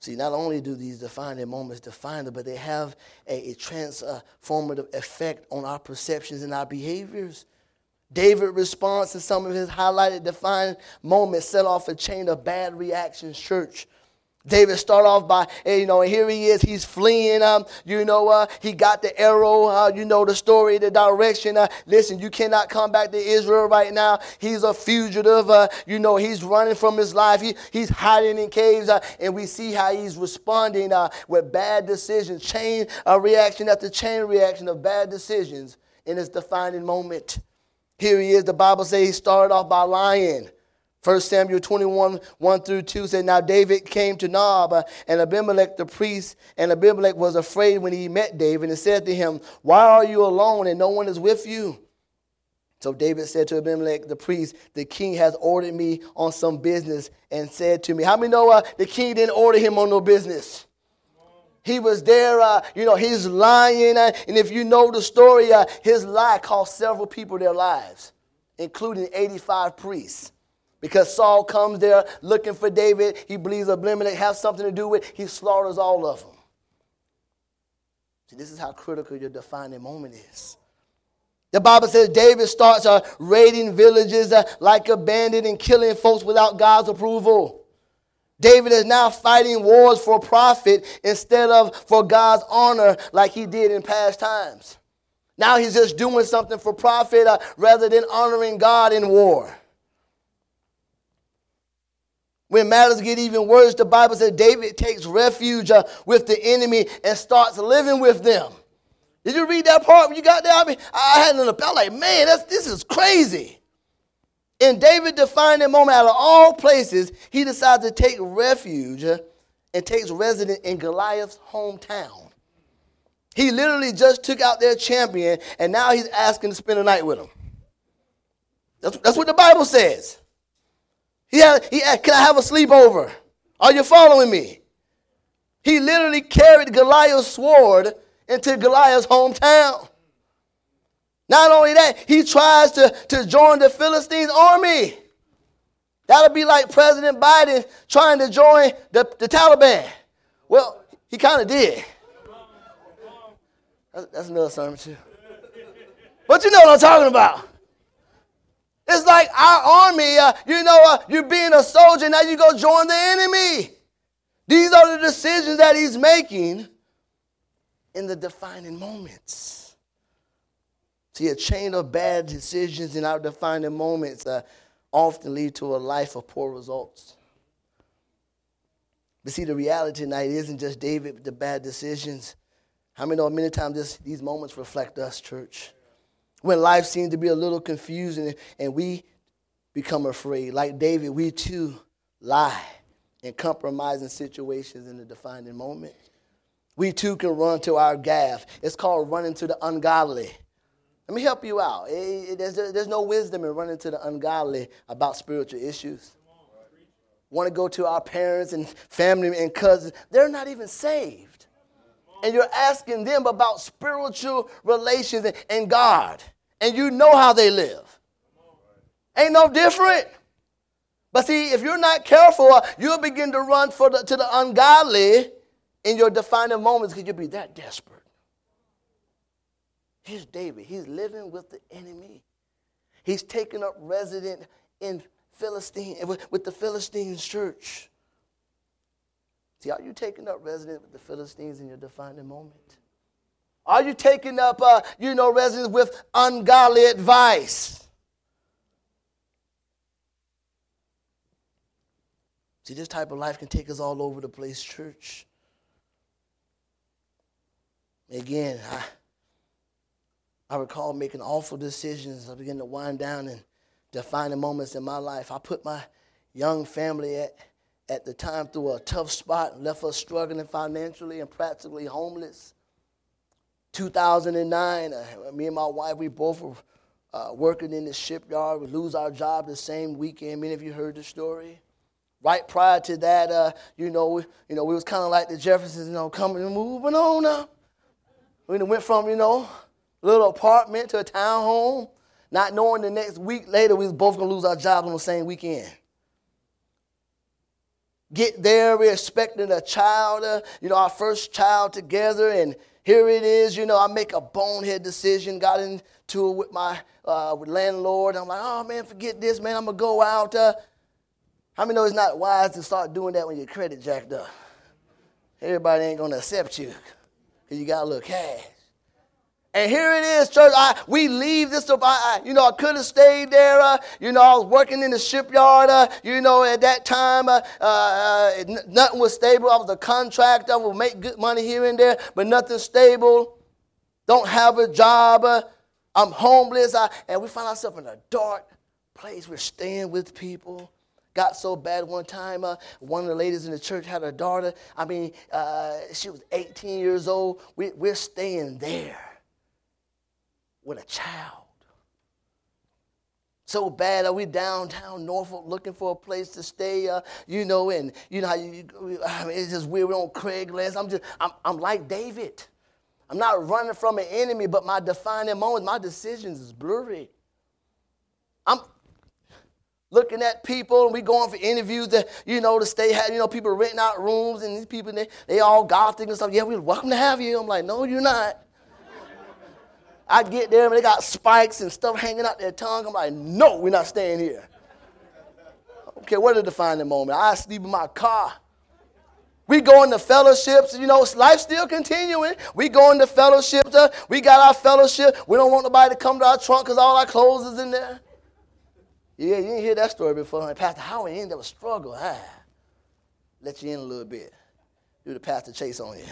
See, 0.00 0.16
not 0.16 0.32
only 0.32 0.62
do 0.62 0.74
these 0.74 0.98
defining 0.98 1.48
moments 1.48 1.80
define 1.80 2.24
them, 2.24 2.32
but 2.32 2.46
they 2.46 2.56
have 2.56 2.96
a, 3.28 3.50
a 3.50 3.54
transformative 3.54 4.94
effect 4.94 5.46
on 5.50 5.66
our 5.66 5.78
perceptions 5.78 6.42
and 6.42 6.54
our 6.54 6.64
behaviors. 6.64 7.44
David 8.12 8.54
response 8.54 9.12
to 9.12 9.20
some 9.20 9.44
of 9.44 9.52
his 9.52 9.68
highlighted 9.68 10.24
defining 10.24 10.76
moments 11.02 11.46
set 11.46 11.66
off 11.66 11.88
a 11.88 11.94
chain 11.94 12.28
of 12.28 12.42
bad 12.42 12.76
reactions, 12.76 13.38
church. 13.38 13.86
David 14.46 14.78
start 14.78 15.04
off 15.04 15.28
by, 15.28 15.46
you 15.66 15.84
know, 15.84 16.00
here 16.00 16.28
he 16.28 16.46
is, 16.46 16.62
he's 16.62 16.82
fleeing. 16.82 17.42
Um, 17.42 17.66
you 17.84 18.06
know, 18.06 18.28
uh, 18.28 18.46
he 18.60 18.72
got 18.72 19.02
the 19.02 19.18
arrow. 19.20 19.66
Uh, 19.66 19.92
you 19.94 20.06
know 20.06 20.24
the 20.24 20.34
story, 20.34 20.78
the 20.78 20.90
direction. 20.90 21.58
Uh, 21.58 21.68
listen, 21.84 22.18
you 22.18 22.30
cannot 22.30 22.70
come 22.70 22.90
back 22.90 23.12
to 23.12 23.18
Israel 23.18 23.66
right 23.66 23.92
now. 23.92 24.18
He's 24.38 24.62
a 24.62 24.72
fugitive. 24.72 25.50
Uh, 25.50 25.68
you 25.86 25.98
know, 25.98 26.16
he's 26.16 26.42
running 26.42 26.74
from 26.74 26.96
his 26.96 27.14
life. 27.14 27.42
He, 27.42 27.54
he's 27.70 27.90
hiding 27.90 28.38
in 28.38 28.48
caves, 28.48 28.88
uh, 28.88 29.00
and 29.18 29.34
we 29.34 29.44
see 29.44 29.72
how 29.72 29.94
he's 29.94 30.16
responding 30.16 30.92
uh, 30.92 31.10
with 31.28 31.52
bad 31.52 31.86
decisions, 31.86 32.42
chain 32.42 32.86
reaction 33.20 33.68
after 33.68 33.90
chain 33.90 34.22
reaction 34.22 34.68
of 34.68 34.82
bad 34.82 35.10
decisions 35.10 35.76
in 36.06 36.16
his 36.16 36.30
defining 36.30 36.84
moment. 36.84 37.40
Here 37.98 38.18
he 38.18 38.30
is. 38.30 38.44
The 38.44 38.54
Bible 38.54 38.86
says 38.86 39.06
he 39.06 39.12
started 39.12 39.52
off 39.52 39.68
by 39.68 39.82
lying. 39.82 40.48
1 41.02 41.20
Samuel 41.20 41.60
21, 41.60 42.20
1 42.38 42.62
through 42.62 42.82
2 42.82 43.06
said, 43.06 43.24
Now 43.24 43.40
David 43.40 43.86
came 43.86 44.16
to 44.16 44.28
Nob, 44.28 44.74
and 45.08 45.20
Abimelech 45.20 45.78
the 45.78 45.86
priest, 45.86 46.36
and 46.58 46.70
Abimelech 46.70 47.16
was 47.16 47.36
afraid 47.36 47.78
when 47.78 47.92
he 47.92 48.08
met 48.08 48.36
David 48.36 48.68
and 48.68 48.78
said 48.78 49.06
to 49.06 49.14
him, 49.14 49.40
Why 49.62 49.82
are 49.82 50.04
you 50.04 50.22
alone 50.24 50.66
and 50.66 50.78
no 50.78 50.90
one 50.90 51.08
is 51.08 51.18
with 51.18 51.46
you? 51.46 51.78
So 52.80 52.92
David 52.92 53.26
said 53.26 53.48
to 53.48 53.58
Abimelech 53.58 54.08
the 54.08 54.16
priest, 54.16 54.56
The 54.74 54.84
king 54.84 55.14
has 55.14 55.34
ordered 55.40 55.74
me 55.74 56.02
on 56.16 56.32
some 56.32 56.58
business 56.58 57.10
and 57.30 57.50
said 57.50 57.82
to 57.84 57.94
me, 57.94 58.04
How 58.04 58.16
many 58.16 58.30
know 58.30 58.50
uh, 58.50 58.62
the 58.76 58.86
king 58.86 59.14
didn't 59.14 59.36
order 59.36 59.58
him 59.58 59.78
on 59.78 59.88
no 59.88 60.02
business? 60.02 60.66
He 61.62 61.78
was 61.78 62.02
there, 62.02 62.40
uh, 62.40 62.62
you 62.74 62.84
know, 62.84 62.96
he's 62.96 63.26
lying. 63.26 63.96
Uh, 63.96 64.12
and 64.28 64.36
if 64.36 64.50
you 64.50 64.64
know 64.64 64.90
the 64.90 65.02
story, 65.02 65.52
uh, 65.52 65.66
his 65.82 66.04
lie 66.04 66.38
cost 66.42 66.76
several 66.76 67.06
people 67.06 67.38
their 67.38 67.54
lives, 67.54 68.12
including 68.58 69.08
85 69.12 69.76
priests. 69.76 70.32
Because 70.80 71.14
Saul 71.14 71.44
comes 71.44 71.78
there 71.78 72.04
looking 72.22 72.54
for 72.54 72.70
David. 72.70 73.18
He 73.28 73.36
believes 73.36 73.68
Abimelech 73.68 74.14
has 74.14 74.40
something 74.40 74.64
to 74.64 74.72
do 74.72 74.88
with 74.88 75.04
it. 75.04 75.12
He 75.14 75.26
slaughters 75.26 75.78
all 75.78 76.06
of 76.06 76.20
them. 76.20 76.30
See, 78.28 78.36
this 78.36 78.50
is 78.50 78.58
how 78.58 78.72
critical 78.72 79.16
your 79.16 79.28
defining 79.28 79.82
moment 79.82 80.14
is. 80.14 80.56
The 81.52 81.60
Bible 81.60 81.88
says 81.88 82.08
David 82.08 82.46
starts 82.46 82.86
uh, 82.86 83.00
raiding 83.18 83.74
villages 83.74 84.32
uh, 84.32 84.44
like 84.60 84.88
a 84.88 84.96
bandit 84.96 85.44
and 85.46 85.58
killing 85.58 85.96
folks 85.96 86.22
without 86.22 86.58
God's 86.58 86.88
approval. 86.88 87.64
David 88.38 88.72
is 88.72 88.84
now 88.84 89.10
fighting 89.10 89.62
wars 89.62 90.00
for 90.00 90.18
profit 90.18 91.00
instead 91.04 91.50
of 91.50 91.76
for 91.76 92.02
God's 92.02 92.44
honor 92.48 92.96
like 93.12 93.32
he 93.32 93.46
did 93.46 93.70
in 93.70 93.82
past 93.82 94.20
times. 94.20 94.78
Now 95.36 95.56
he's 95.56 95.74
just 95.74 95.96
doing 95.96 96.24
something 96.24 96.58
for 96.58 96.72
profit 96.72 97.26
uh, 97.26 97.38
rather 97.56 97.88
than 97.88 98.04
honoring 98.10 98.56
God 98.56 98.92
in 98.92 99.08
war. 99.08 99.52
When 102.50 102.68
matters 102.68 103.00
get 103.00 103.16
even 103.20 103.46
worse, 103.46 103.76
the 103.76 103.84
Bible 103.84 104.16
says 104.16 104.32
David 104.32 104.76
takes 104.76 105.06
refuge 105.06 105.70
uh, 105.70 105.84
with 106.04 106.26
the 106.26 106.36
enemy 106.42 106.88
and 107.04 107.16
starts 107.16 107.56
living 107.58 108.00
with 108.00 108.24
them. 108.24 108.50
Did 109.24 109.36
you 109.36 109.48
read 109.48 109.66
that 109.66 109.84
part 109.84 110.08
when 110.08 110.16
you 110.16 110.22
got 110.22 110.42
there? 110.42 110.52
I 110.52 110.64
mean, 110.64 110.76
I 110.92 111.20
had 111.20 111.36
an 111.36 111.46
appel 111.46 111.76
like, 111.76 111.92
man, 111.92 112.26
this 112.48 112.66
is 112.66 112.82
crazy. 112.82 113.60
And 114.60 114.80
David 114.80 115.14
defined 115.14 115.62
that 115.62 115.70
moment 115.70 115.96
out 115.96 116.06
of 116.06 116.16
all 116.18 116.52
places, 116.52 117.12
he 117.30 117.44
decides 117.44 117.84
to 117.84 117.92
take 117.92 118.16
refuge 118.18 119.04
and 119.04 119.86
takes 119.86 120.10
residence 120.10 120.58
in 120.64 120.76
Goliath's 120.76 121.38
hometown. 121.52 122.32
He 123.36 123.52
literally 123.52 123.92
just 123.92 124.24
took 124.24 124.40
out 124.40 124.58
their 124.58 124.74
champion, 124.74 125.38
and 125.60 125.70
now 125.70 125.92
he's 125.92 126.08
asking 126.08 126.50
to 126.50 126.56
spend 126.56 126.80
the 126.80 126.82
night 126.82 127.06
with 127.06 127.20
him. 127.20 127.28
That's, 128.80 128.96
that's 128.96 129.16
what 129.16 129.28
the 129.28 129.34
Bible 129.34 129.64
says. 129.64 130.19
He 131.30 131.38
had, 131.38 131.66
he 131.70 131.80
had, 131.80 132.02
can 132.02 132.14
I 132.14 132.20
have 132.20 132.36
a 132.36 132.40
sleepover? 132.40 133.10
Are 133.60 133.72
you 133.72 133.82
following 133.82 134.30
me? 134.30 134.60
He 135.62 135.78
literally 135.78 136.22
carried 136.22 136.72
Goliath's 136.72 137.28
sword 137.28 137.92
into 138.28 138.56
Goliath's 138.56 139.06
hometown. 139.06 139.88
Not 141.28 141.52
only 141.52 141.74
that, 141.74 141.96
he 142.08 142.24
tries 142.24 142.72
to, 142.72 142.94
to 143.08 143.26
join 143.26 143.60
the 143.60 143.70
Philistines' 143.70 144.30
army. 144.34 144.94
That'll 146.08 146.34
be 146.34 146.44
like 146.44 146.72
President 146.72 147.20
Biden 147.20 147.64
trying 147.88 148.18
to 148.18 148.28
join 148.28 148.72
the, 148.90 149.08
the 149.18 149.28
Taliban. 149.28 149.86
Well, 150.48 150.82
he 151.08 151.18
kind 151.18 151.40
of 151.40 151.46
did. 151.46 151.84
That's, 153.94 154.06
that's 154.06 154.28
another 154.28 154.50
sermon, 154.50 154.76
too. 154.76 154.96
But 156.26 156.44
you 156.44 156.50
know 156.50 156.60
what 156.60 156.70
I'm 156.70 156.78
talking 156.80 157.08
about. 157.08 157.48
It's 158.90 159.06
like 159.06 159.28
our 159.38 159.62
army, 159.62 160.18
uh, 160.18 160.32
you 160.46 160.62
know, 160.64 160.78
uh, 160.84 160.98
you're 161.08 161.22
being 161.22 161.52
a 161.52 161.62
soldier, 161.62 162.08
now 162.08 162.22
you 162.22 162.36
go 162.36 162.56
join 162.56 162.86
the 162.88 162.94
enemy. 162.94 163.70
These 164.48 164.72
are 164.72 164.96
the 164.96 165.02
decisions 165.02 165.58
that 165.58 165.76
he's 165.76 165.96
making 165.96 166.66
in 167.94 168.06
the 168.06 168.16
defining 168.16 168.78
moments. 168.78 169.76
See, 171.14 171.28
a 171.28 171.36
chain 171.36 171.74
of 171.74 171.92
bad 171.92 172.26
decisions 172.26 172.96
in 172.96 173.04
our 173.04 173.20
defining 173.20 173.76
moments 173.76 174.26
uh, 174.26 174.42
often 174.90 175.34
lead 175.34 175.54
to 175.56 175.76
a 175.76 175.78
life 175.78 176.16
of 176.16 176.26
poor 176.26 176.52
results. 176.52 177.16
But 179.22 179.32
see, 179.32 179.44
the 179.44 179.54
reality 179.54 180.02
tonight 180.02 180.30
isn't 180.30 180.58
just 180.58 180.80
David, 180.80 181.22
the 181.22 181.32
bad 181.32 181.62
decisions. 181.62 182.36
How 182.94 183.06
many 183.06 183.18
know 183.18 183.30
many 183.30 183.50
times 183.50 183.76
this, 183.76 183.96
these 183.98 184.22
moments 184.22 184.56
reflect 184.56 184.98
us, 184.98 185.20
church? 185.20 185.72
When 186.40 186.60
life 186.60 186.86
seems 186.86 187.10
to 187.10 187.16
be 187.16 187.28
a 187.28 187.34
little 187.34 187.60
confusing 187.60 188.34
and 188.58 188.74
we 188.74 189.04
become 189.74 190.06
afraid, 190.06 190.52
like 190.52 190.78
David, 190.78 191.10
we 191.10 191.30
too 191.30 191.78
lie 192.20 192.62
in 193.22 193.34
situations 194.08 194.88
in 194.88 194.96
the 194.96 195.04
defining 195.04 195.56
moment. 195.56 195.94
We 196.76 196.92
too 196.92 197.16
can 197.16 197.30
run 197.30 197.60
to 197.60 197.76
our 197.76 197.96
Gath. 197.96 198.46
It's 198.62 198.76
called 198.76 199.10
running 199.10 199.34
to 199.34 199.46
the 199.46 199.58
ungodly. 199.60 200.30
Let 201.06 201.14
me 201.14 201.22
help 201.22 201.44
you 201.44 201.60
out. 201.60 201.90
It, 201.90 201.92
it, 202.30 202.38
there's, 202.38 202.54
there's 202.54 202.86
no 202.86 203.02
wisdom 203.02 203.44
in 203.44 203.50
running 203.50 203.78
to 203.78 203.90
the 203.90 204.06
ungodly 204.06 204.68
about 204.88 205.16
spiritual 205.16 205.60
issues. 205.60 206.12
Want 207.28 207.48
to 207.48 207.52
go 207.52 207.68
to 207.68 207.86
our 207.86 208.00
parents 208.00 208.52
and 208.52 208.68
family 208.68 209.36
and 209.36 209.52
cousins. 209.52 209.92
They're 210.10 210.28
not 210.28 210.48
even 210.48 210.68
saved. 210.68 211.29
And 212.22 212.34
you're 212.34 212.48
asking 212.54 213.04
them 213.04 213.26
about 213.26 213.60
spiritual 213.60 214.50
relations 214.64 215.26
and, 215.48 215.68
God. 215.70 216.22
And 216.60 216.76
you 216.76 216.90
know 216.90 217.16
how 217.16 217.32
they 217.32 217.50
live. 217.50 218.00
Ain't 219.16 219.32
no 219.32 219.48
different. 219.48 220.06
But 221.12 221.26
see, 221.26 221.50
if 221.50 221.62
you're 221.62 221.78
not 221.78 222.04
careful, 222.04 222.60
you'll 222.78 222.98
begin 222.98 223.32
to 223.32 223.40
run 223.40 223.70
for 223.70 223.90
the, 223.90 223.98
to 224.04 224.16
the 224.16 224.28
ungodly 224.38 225.30
in 225.84 225.96
your 225.96 226.10
defining 226.10 226.62
moments 226.62 226.94
because 226.94 227.06
you'll 227.06 227.16
be 227.16 227.26
that 227.28 227.54
desperate. 227.54 228.02
Here's 230.02 230.26
David. 230.26 230.66
He's 230.66 230.86
living 230.86 231.30
with 231.30 231.50
the 231.50 231.60
enemy. 231.70 232.22
He's 233.02 233.22
taken 233.22 233.62
up 233.62 233.76
resident 233.78 234.42
in 234.80 235.02
Philistine 235.32 235.96
with 236.30 236.44
the 236.44 236.52
Philistines 236.52 237.24
church. 237.24 237.89
See, 239.60 239.70
are 239.70 239.80
you 239.82 239.92
taking 239.92 240.26
up 240.26 240.38
residence 240.42 240.80
with 240.80 240.92
the 240.92 240.98
Philistines 240.98 241.60
in 241.60 241.68
your 241.68 241.76
defining 241.76 242.26
moment? 242.26 242.78
Are 243.66 243.82
you 243.82 243.92
taking 243.92 244.38
up, 244.38 244.62
uh, 244.62 244.80
you 244.98 245.14
know, 245.14 245.32
residence 245.32 245.68
with 245.68 246.02
ungodly 246.14 246.86
advice? 246.86 247.86
See, 252.64 252.74
this 252.74 252.88
type 252.88 253.10
of 253.10 253.18
life 253.18 253.38
can 253.38 253.48
take 253.48 253.68
us 253.68 253.80
all 253.80 254.00
over 254.00 254.20
the 254.20 254.28
place, 254.28 254.62
church. 254.62 255.26
Again, 258.10 258.60
I, 258.70 258.82
I 260.48 260.56
recall 260.56 260.94
making 260.94 261.20
awful 261.20 261.58
decisions. 261.58 262.30
I 262.30 262.34
began 262.34 262.58
to 262.58 262.64
wind 262.64 262.98
down 262.98 263.28
and 263.28 263.42
defining 263.92 264.40
moments 264.40 264.74
in 264.74 264.82
my 264.82 264.96
life. 264.96 265.30
I 265.30 265.38
put 265.38 265.64
my 265.64 265.82
young 266.32 266.64
family 266.64 267.16
at, 267.16 267.36
at 267.90 268.04
the 268.04 268.14
time 268.14 268.46
through 268.46 268.74
a 268.74 268.80
tough 268.80 269.10
spot 269.10 269.54
and 269.54 269.64
left 269.64 269.82
us 269.82 269.96
struggling 269.96 270.46
financially 270.46 271.18
and 271.18 271.28
practically 271.28 271.86
homeless. 271.86 272.54
2009, 273.72 274.92
uh, 274.92 275.32
me 275.32 275.46
and 275.46 275.54
my 275.56 275.66
wife, 275.66 275.96
we 275.96 276.06
both 276.06 276.40
were 276.40 276.54
uh, 277.12 277.32
working 277.34 277.72
in 277.72 277.84
the 277.84 277.92
shipyard. 277.92 278.60
We 278.60 278.68
lose 278.68 278.94
our 278.94 279.10
job 279.10 279.48
the 279.48 279.56
same 279.56 279.98
weekend. 279.98 280.40
Many 280.40 280.54
of 280.54 280.62
you 280.62 280.72
heard 280.72 280.94
the 280.94 281.02
story. 281.02 281.60
Right 282.22 282.46
prior 282.46 282.78
to 282.80 282.96
that, 282.98 283.30
uh, 283.30 283.52
you 283.76 283.90
know, 283.90 284.08
we, 284.08 284.22
you 284.48 284.54
know, 284.54 284.64
we 284.64 284.74
was 284.74 284.84
kind 284.84 285.02
of 285.02 285.10
like 285.10 285.28
the 285.28 285.38
Jeffersons, 285.38 285.88
you 285.88 285.94
know, 285.94 286.10
coming 286.10 286.42
and 286.44 286.54
moving 286.54 286.94
on 286.94 287.26
up. 287.26 287.52
We 288.46 288.58
went 288.58 288.82
from, 288.84 289.08
you 289.08 289.16
know, 289.16 289.48
little 290.02 290.28
apartment 290.28 290.90
to 290.90 290.98
a 290.98 291.04
townhome, 291.04 291.88
not 292.30 292.54
knowing 292.54 292.82
the 292.82 292.90
next 292.90 293.18
week 293.18 293.48
later 293.48 293.74
we 293.74 293.86
was 293.86 293.92
both 293.94 294.16
gonna 294.18 294.30
lose 294.30 294.44
our 294.44 294.56
jobs 294.56 294.86
on 294.86 294.92
the 294.92 295.00
same 295.00 295.24
weekend. 295.24 295.72
Get 298.12 298.42
there, 298.42 298.76
we're 298.76 298.92
expecting 298.92 299.52
a 299.52 299.60
child, 299.60 300.24
uh, 300.24 300.40
you 300.60 300.68
know, 300.68 300.76
our 300.76 300.90
first 300.90 301.32
child 301.32 301.72
together, 301.72 302.30
and 302.30 302.56
here 302.82 303.08
it 303.08 303.22
is, 303.22 303.56
you 303.56 303.66
know, 303.66 303.78
I 303.78 303.86
make 303.86 304.12
a 304.12 304.20
bonehead 304.20 304.82
decision, 304.82 305.38
got 305.38 305.60
into 305.60 306.30
it 306.30 306.36
with 306.36 306.50
my 306.50 306.80
uh, 307.04 307.36
with 307.38 307.48
landlord. 307.48 308.16
I'm 308.16 308.26
like, 308.26 308.40
oh 308.42 308.64
man, 308.64 308.84
forget 308.84 309.20
this, 309.20 309.40
man, 309.40 309.56
I'm 309.56 309.64
gonna 309.64 309.76
go 309.76 310.02
out. 310.02 310.34
Uh, 310.34 310.54
how 311.54 311.64
many 311.64 311.76
know 311.76 311.84
it's 311.84 311.94
not 311.94 312.18
wise 312.18 312.50
to 312.52 312.62
start 312.62 312.92
doing 312.92 313.14
that 313.14 313.26
when 313.26 313.36
your 313.36 313.46
credit 313.46 313.80
jacked 313.80 314.12
up? 314.12 314.28
Everybody 315.40 315.84
ain't 315.84 315.98
gonna 315.98 316.16
accept 316.16 316.58
you 316.58 316.74
because 317.44 317.60
you 317.60 317.66
got 317.66 317.84
a 317.84 317.86
little 317.86 318.02
cash. 318.02 318.44
And 319.52 319.68
here 319.68 319.92
it 319.94 320.04
is, 320.04 320.28
church. 320.28 320.52
I, 320.56 320.80
we 320.86 321.08
leave 321.08 321.50
this. 321.50 321.68
I, 321.68 322.20
you 322.24 322.34
know, 322.34 322.46
I 322.46 322.52
could 322.52 322.76
have 322.76 322.84
stayed 322.84 323.32
there. 323.32 323.60
Uh, 323.60 323.78
you 323.98 324.12
know, 324.12 324.22
I 324.22 324.34
was 324.36 324.44
working 324.44 324.80
in 324.80 324.92
the 324.92 324.98
shipyard. 324.98 325.68
Uh, 325.68 325.88
you 326.04 326.20
know, 326.20 326.44
at 326.44 326.60
that 326.60 326.84
time, 326.84 327.28
uh, 327.28 327.40
uh 327.60 328.44
nothing 328.68 329.00
was 329.00 329.12
stable. 329.12 329.50
I 329.50 329.56
was 329.56 329.68
a 329.68 329.76
contractor. 329.76 330.52
I 330.52 330.56
would 330.56 330.76
make 330.76 331.00
good 331.00 331.18
money 331.18 331.42
here 331.42 331.64
and 331.64 331.76
there, 331.76 331.98
but 332.14 332.28
nothing 332.28 332.58
stable. 332.58 333.38
Don't 334.06 334.28
have 334.28 334.58
a 334.58 334.68
job. 334.68 335.24
Uh, 335.24 335.42
I'm 335.96 336.12
homeless. 336.12 336.76
And 337.08 337.20
we 337.20 337.26
find 337.26 337.48
ourselves 337.48 337.76
in 337.76 337.86
a 337.88 337.96
dark 338.08 338.46
place. 338.94 339.28
We're 339.28 339.36
staying 339.36 339.90
with 339.90 340.14
people. 340.14 340.70
Got 341.14 341.36
so 341.36 341.56
bad 341.56 341.88
one 341.88 342.04
time, 342.04 342.44
uh, 342.44 342.54
one 342.78 343.02
of 343.02 343.08
the 343.08 343.16
ladies 343.16 343.44
in 343.44 343.50
the 343.50 343.58
church 343.58 343.84
had 343.84 344.04
a 344.04 344.12
daughter. 344.12 344.54
I 344.76 344.84
mean, 344.84 345.10
uh, 345.32 345.72
she 345.92 346.08
was 346.08 346.22
18 346.30 346.78
years 346.78 347.08
old. 347.08 347.42
We, 347.56 347.72
we're 347.72 347.96
staying 347.96 348.58
there 348.58 349.09
with 350.64 350.82
a 350.82 350.86
child. 350.86 351.44
So 353.46 353.68
bad 353.68 354.06
are 354.06 354.12
we 354.12 354.26
downtown 354.26 355.04
Norfolk 355.04 355.44
looking 355.44 355.72
for 355.72 355.90
a 355.90 355.94
place 355.96 356.28
to 356.30 356.42
stay, 356.42 356.88
uh, 356.88 357.00
you 357.26 357.44
know, 357.44 357.70
and 357.70 357.92
you 358.08 358.20
know 358.20 358.28
how 358.28 358.36
you, 358.36 358.64
I 359.04 359.24
mean, 359.24 359.36
it's 359.36 359.50
just 359.50 359.66
weird. 359.66 359.88
We're 359.88 359.96
on 359.96 360.10
Craigslist. 360.10 360.76
I'm 360.76 360.88
just, 360.88 361.02
I'm, 361.18 361.30
I'm 361.44 361.56
like 361.56 361.88
David. 361.88 362.44
I'm 363.08 363.18
not 363.18 363.48
running 363.48 363.74
from 363.74 363.98
an 363.98 364.06
enemy, 364.08 364.46
but 364.46 364.64
my 364.64 364.78
defining 364.78 365.36
moments, 365.36 365.66
my 365.66 365.78
decisions 365.78 366.40
is 366.40 366.52
blurry. 366.52 367.10
I'm, 368.46 368.60
looking 369.90 370.22
at 370.22 370.44
people 370.44 370.84
and 370.84 370.92
we 370.92 371.02
going 371.02 371.28
for 371.28 371.36
interviews 371.36 371.88
that 371.88 372.08
you 372.24 372.40
know 372.40 372.58
to 372.58 372.66
stay 372.66 372.96
you 373.10 373.18
know 373.18 373.26
people 373.26 373.50
renting 373.54 373.78
out 373.78 374.00
rooms 374.00 374.42
and 374.42 374.56
these 374.56 374.66
people 374.66 374.92
they, 374.92 375.08
they 375.26 375.40
all 375.40 375.64
gothic 375.64 376.06
and 376.06 376.16
stuff 376.16 376.30
yeah 376.32 376.42
we're 376.42 376.60
welcome 376.60 376.90
to 376.90 376.96
have 376.96 377.20
you 377.20 377.40
i'm 377.40 377.46
like 377.46 377.64
no 377.64 377.84
you're 377.84 378.00
not 378.00 378.44
i 380.10 380.22
get 380.22 380.50
there 380.50 380.66
and 380.66 380.76
they 380.76 380.82
got 380.82 381.02
spikes 381.02 381.60
and 381.60 381.72
stuff 381.72 381.98
hanging 381.98 382.24
out 382.24 382.38
their 382.38 382.52
tongue 382.52 382.86
i'm 382.86 382.92
like 382.92 383.12
no 383.12 383.58
we're 383.58 383.70
not 383.70 383.86
staying 383.86 384.18
here 384.18 384.46
okay 385.98 386.16
what 386.16 386.36
a 386.36 386.42
defining 386.42 386.88
moment 386.88 387.18
i 387.18 387.34
sleep 387.34 387.62
in 387.62 387.70
my 387.70 387.86
car 387.86 388.32
we 389.50 389.60
go 389.60 389.82
into 389.82 389.98
fellowships, 389.98 390.78
you 390.78 390.86
know, 390.86 391.04
life's 391.16 391.42
still 391.42 391.66
continuing. 391.66 392.34
We 392.54 392.68
go 392.68 392.92
into 392.92 393.04
fellowships, 393.04 393.74
uh, 393.74 393.88
we 394.08 394.20
got 394.20 394.38
our 394.46 394.54
fellowship. 394.54 395.16
We 395.26 395.36
don't 395.36 395.50
want 395.50 395.64
nobody 395.64 395.92
to 395.92 395.96
come 395.96 396.20
to 396.20 396.24
our 396.24 396.38
trunk 396.38 396.66
because 396.66 396.78
all 396.78 396.96
our 396.96 397.04
clothes 397.04 397.54
is 397.54 397.58
in 397.58 397.72
there. 397.72 397.98
Yeah, 399.16 399.38
you 399.38 399.42
didn't 399.42 399.58
hear 399.58 399.74
that 399.74 399.90
story 399.90 400.14
before. 400.14 400.54
Pastor 400.54 400.80
How 400.80 400.98
Howard 400.98 401.14
ain't 401.14 401.30
never 401.30 401.42
struggle. 401.42 401.96
Ah, 401.98 402.16
let 403.42 403.60
you 403.60 403.72
in 403.72 403.80
a 403.80 403.82
little 403.82 404.04
bit. 404.04 404.32
Do 405.04 405.14
the 405.14 405.18
Pastor 405.18 405.50
Chase 405.50 405.80
on 405.80 405.98
you. 405.98 406.04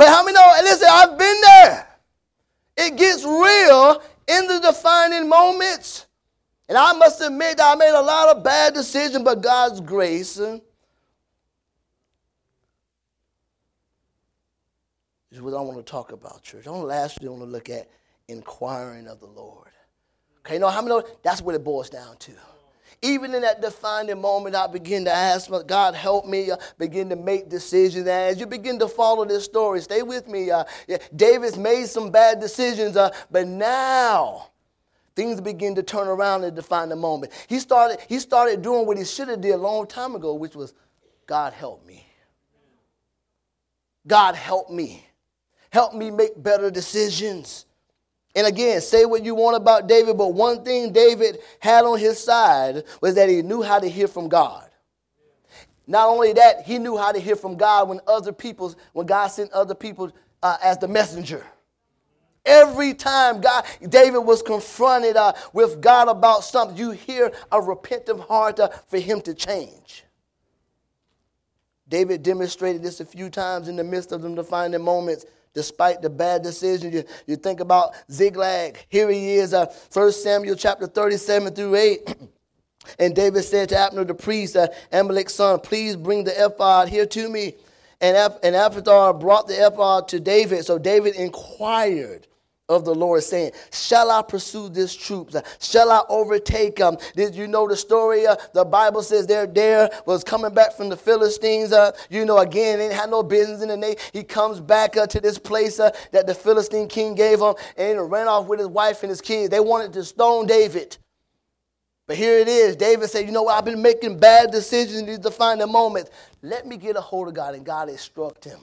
But 0.00 0.08
how 0.08 0.24
many 0.24 0.34
know? 0.34 0.54
Listen, 0.62 0.88
I've 0.90 1.18
been 1.18 1.40
there. 1.42 1.86
It 2.78 2.96
gets 2.96 3.22
real 3.22 4.02
in 4.28 4.46
the 4.46 4.58
defining 4.58 5.28
moments. 5.28 6.06
And 6.70 6.78
I 6.78 6.94
must 6.94 7.20
admit 7.20 7.58
that 7.58 7.70
I 7.70 7.74
made 7.74 7.90
a 7.90 8.00
lot 8.00 8.34
of 8.34 8.42
bad 8.42 8.72
decisions, 8.72 9.22
but 9.22 9.42
God's 9.42 9.78
grace. 9.82 10.40
Uh, 10.40 10.58
is 15.30 15.42
what 15.42 15.52
I 15.52 15.60
want 15.60 15.76
to 15.76 15.82
talk 15.84 16.12
about, 16.12 16.42
church. 16.42 16.66
I 16.66 16.70
want 16.70 16.84
to 16.84 16.86
lastly 16.86 17.28
want 17.28 17.42
to 17.42 17.46
look 17.46 17.68
at 17.68 17.86
inquiring 18.26 19.06
of 19.06 19.20
the 19.20 19.26
Lord. 19.26 19.68
Okay, 20.38 20.54
you 20.54 20.60
know 20.60 20.70
how 20.70 20.80
many 20.80 20.94
know 20.94 21.04
that's 21.22 21.42
what 21.42 21.54
it 21.54 21.62
boils 21.62 21.90
down 21.90 22.16
to. 22.16 22.32
Even 23.02 23.34
in 23.34 23.42
that 23.42 23.62
defining 23.62 24.20
moment, 24.20 24.54
I 24.54 24.66
begin 24.66 25.06
to 25.06 25.14
ask, 25.14 25.50
God, 25.66 25.94
help 25.94 26.26
me, 26.26 26.50
uh, 26.50 26.58
begin 26.76 27.08
to 27.08 27.16
make 27.16 27.48
decisions. 27.48 28.06
As 28.06 28.38
you 28.38 28.46
begin 28.46 28.78
to 28.78 28.88
follow 28.88 29.24
this 29.24 29.44
story, 29.44 29.80
stay 29.80 30.02
with 30.02 30.28
me. 30.28 30.50
Uh, 30.50 30.64
yeah, 30.86 30.98
David's 31.16 31.56
made 31.56 31.86
some 31.86 32.10
bad 32.10 32.40
decisions, 32.40 32.98
uh, 32.98 33.10
but 33.30 33.46
now 33.46 34.50
things 35.16 35.40
begin 35.40 35.74
to 35.76 35.82
turn 35.82 36.08
around 36.08 36.44
and 36.44 36.54
define 36.54 36.90
the 36.90 36.96
moment. 36.96 37.32
He 37.48 37.58
started, 37.58 38.00
he 38.06 38.18
started 38.18 38.60
doing 38.60 38.86
what 38.86 38.98
he 38.98 39.04
should 39.04 39.28
have 39.28 39.40
did 39.40 39.52
a 39.52 39.56
long 39.56 39.86
time 39.86 40.14
ago, 40.14 40.34
which 40.34 40.54
was, 40.54 40.74
God, 41.26 41.54
help 41.54 41.86
me. 41.86 42.06
God, 44.06 44.34
help 44.34 44.70
me. 44.70 45.06
Help 45.70 45.94
me 45.94 46.10
make 46.10 46.42
better 46.42 46.70
decisions. 46.70 47.64
And 48.34 48.46
again, 48.46 48.80
say 48.80 49.04
what 49.04 49.24
you 49.24 49.34
want 49.34 49.56
about 49.56 49.88
David, 49.88 50.16
but 50.16 50.28
one 50.28 50.64
thing 50.64 50.92
David 50.92 51.38
had 51.58 51.84
on 51.84 51.98
his 51.98 52.22
side 52.22 52.84
was 53.00 53.14
that 53.16 53.28
he 53.28 53.42
knew 53.42 53.62
how 53.62 53.78
to 53.78 53.88
hear 53.88 54.06
from 54.06 54.28
God. 54.28 54.68
Not 55.86 56.06
only 56.08 56.32
that, 56.34 56.62
he 56.62 56.78
knew 56.78 56.96
how 56.96 57.10
to 57.10 57.18
hear 57.18 57.34
from 57.34 57.56
God 57.56 57.88
when 57.88 58.00
other 58.06 58.32
people, 58.32 58.72
when 58.92 59.06
God 59.06 59.26
sent 59.28 59.50
other 59.52 59.74
people 59.74 60.12
uh, 60.42 60.56
as 60.62 60.78
the 60.78 60.86
messenger. 60.86 61.44
Every 62.46 62.94
time 62.94 63.40
God, 63.40 63.64
David 63.88 64.20
was 64.20 64.40
confronted 64.40 65.16
uh, 65.16 65.32
with 65.52 65.80
God 65.80 66.08
about 66.08 66.44
something, 66.44 66.76
you 66.76 66.92
hear 66.92 67.32
a 67.50 67.60
repentant 67.60 68.20
heart 68.20 68.60
uh, 68.60 68.68
for 68.68 68.98
him 68.98 69.20
to 69.22 69.34
change. 69.34 70.04
David 71.88 72.22
demonstrated 72.22 72.82
this 72.82 73.00
a 73.00 73.04
few 73.04 73.28
times 73.28 73.66
in 73.66 73.74
the 73.74 73.84
midst 73.84 74.12
of 74.12 74.22
them 74.22 74.36
defining 74.36 74.80
moments 74.80 75.26
despite 75.54 76.02
the 76.02 76.10
bad 76.10 76.42
decisions. 76.42 76.94
You, 76.94 77.04
you 77.26 77.36
think 77.36 77.60
about 77.60 77.94
Ziklag. 78.10 78.84
Here 78.88 79.10
he 79.10 79.34
is, 79.34 79.54
uh, 79.54 79.66
1 79.92 80.12
Samuel 80.12 80.56
chapter 80.56 80.86
37 80.86 81.54
through 81.54 81.74
8. 81.74 82.14
and 82.98 83.14
David 83.14 83.42
said 83.42 83.68
to 83.70 83.78
Abner 83.78 84.04
the 84.04 84.14
priest, 84.14 84.56
uh, 84.56 84.68
Ahimelech's 84.92 85.34
son, 85.34 85.60
please 85.60 85.96
bring 85.96 86.24
the 86.24 86.44
ephod 86.44 86.88
here 86.88 87.06
to 87.06 87.28
me. 87.28 87.54
And, 88.00 88.16
and 88.42 88.56
Abiathar 88.56 89.14
brought 89.14 89.46
the 89.46 89.66
ephod 89.66 90.08
to 90.08 90.20
David. 90.20 90.64
So 90.64 90.78
David 90.78 91.16
inquired 91.16 92.26
of 92.70 92.84
the 92.84 92.94
Lord, 92.94 93.22
saying, 93.22 93.52
Shall 93.72 94.10
I 94.10 94.22
pursue 94.22 94.68
this 94.68 94.94
troop? 94.94 95.34
Shall 95.60 95.90
I 95.90 96.02
overtake 96.08 96.76
them? 96.76 96.96
Did 97.16 97.34
you 97.34 97.46
know 97.48 97.68
the 97.68 97.76
story? 97.76 98.26
Uh, 98.26 98.36
the 98.54 98.64
Bible 98.64 99.02
says 99.02 99.26
there, 99.26 99.46
there 99.46 99.90
was 100.06 100.24
coming 100.24 100.54
back 100.54 100.72
from 100.74 100.88
the 100.88 100.96
Philistines. 100.96 101.72
Uh, 101.72 101.92
you 102.08 102.24
know, 102.24 102.38
again, 102.38 102.78
they 102.78 102.94
had 102.94 103.10
no 103.10 103.22
business 103.22 103.60
in 103.60 103.68
the 103.68 103.76
nation. 103.76 103.98
He 104.12 104.22
comes 104.22 104.60
back 104.60 104.96
uh, 104.96 105.06
to 105.08 105.20
this 105.20 105.38
place 105.38 105.80
uh, 105.80 105.90
that 106.12 106.26
the 106.26 106.34
Philistine 106.34 106.88
king 106.88 107.14
gave 107.14 107.40
him 107.40 107.54
and 107.76 108.10
ran 108.10 108.28
off 108.28 108.46
with 108.46 108.60
his 108.60 108.68
wife 108.68 109.02
and 109.02 109.10
his 109.10 109.20
kids. 109.20 109.50
They 109.50 109.60
wanted 109.60 109.92
to 109.94 110.04
stone 110.04 110.46
David. 110.46 110.96
But 112.06 112.16
here 112.16 112.38
it 112.38 112.48
is. 112.48 112.76
David 112.76 113.10
said, 113.10 113.26
You 113.26 113.32
know 113.32 113.44
what? 113.44 113.56
I've 113.58 113.64
been 113.64 113.82
making 113.82 114.18
bad 114.18 114.50
decisions 114.52 115.00
in 115.00 115.06
these 115.06 115.18
defining 115.18 115.70
moments. 115.70 116.10
Let 116.42 116.66
me 116.66 116.76
get 116.76 116.96
a 116.96 117.00
hold 117.00 117.28
of 117.28 117.34
God. 117.34 117.54
And 117.54 117.64
God 117.64 117.88
instructed 117.88 118.52
him. 118.52 118.60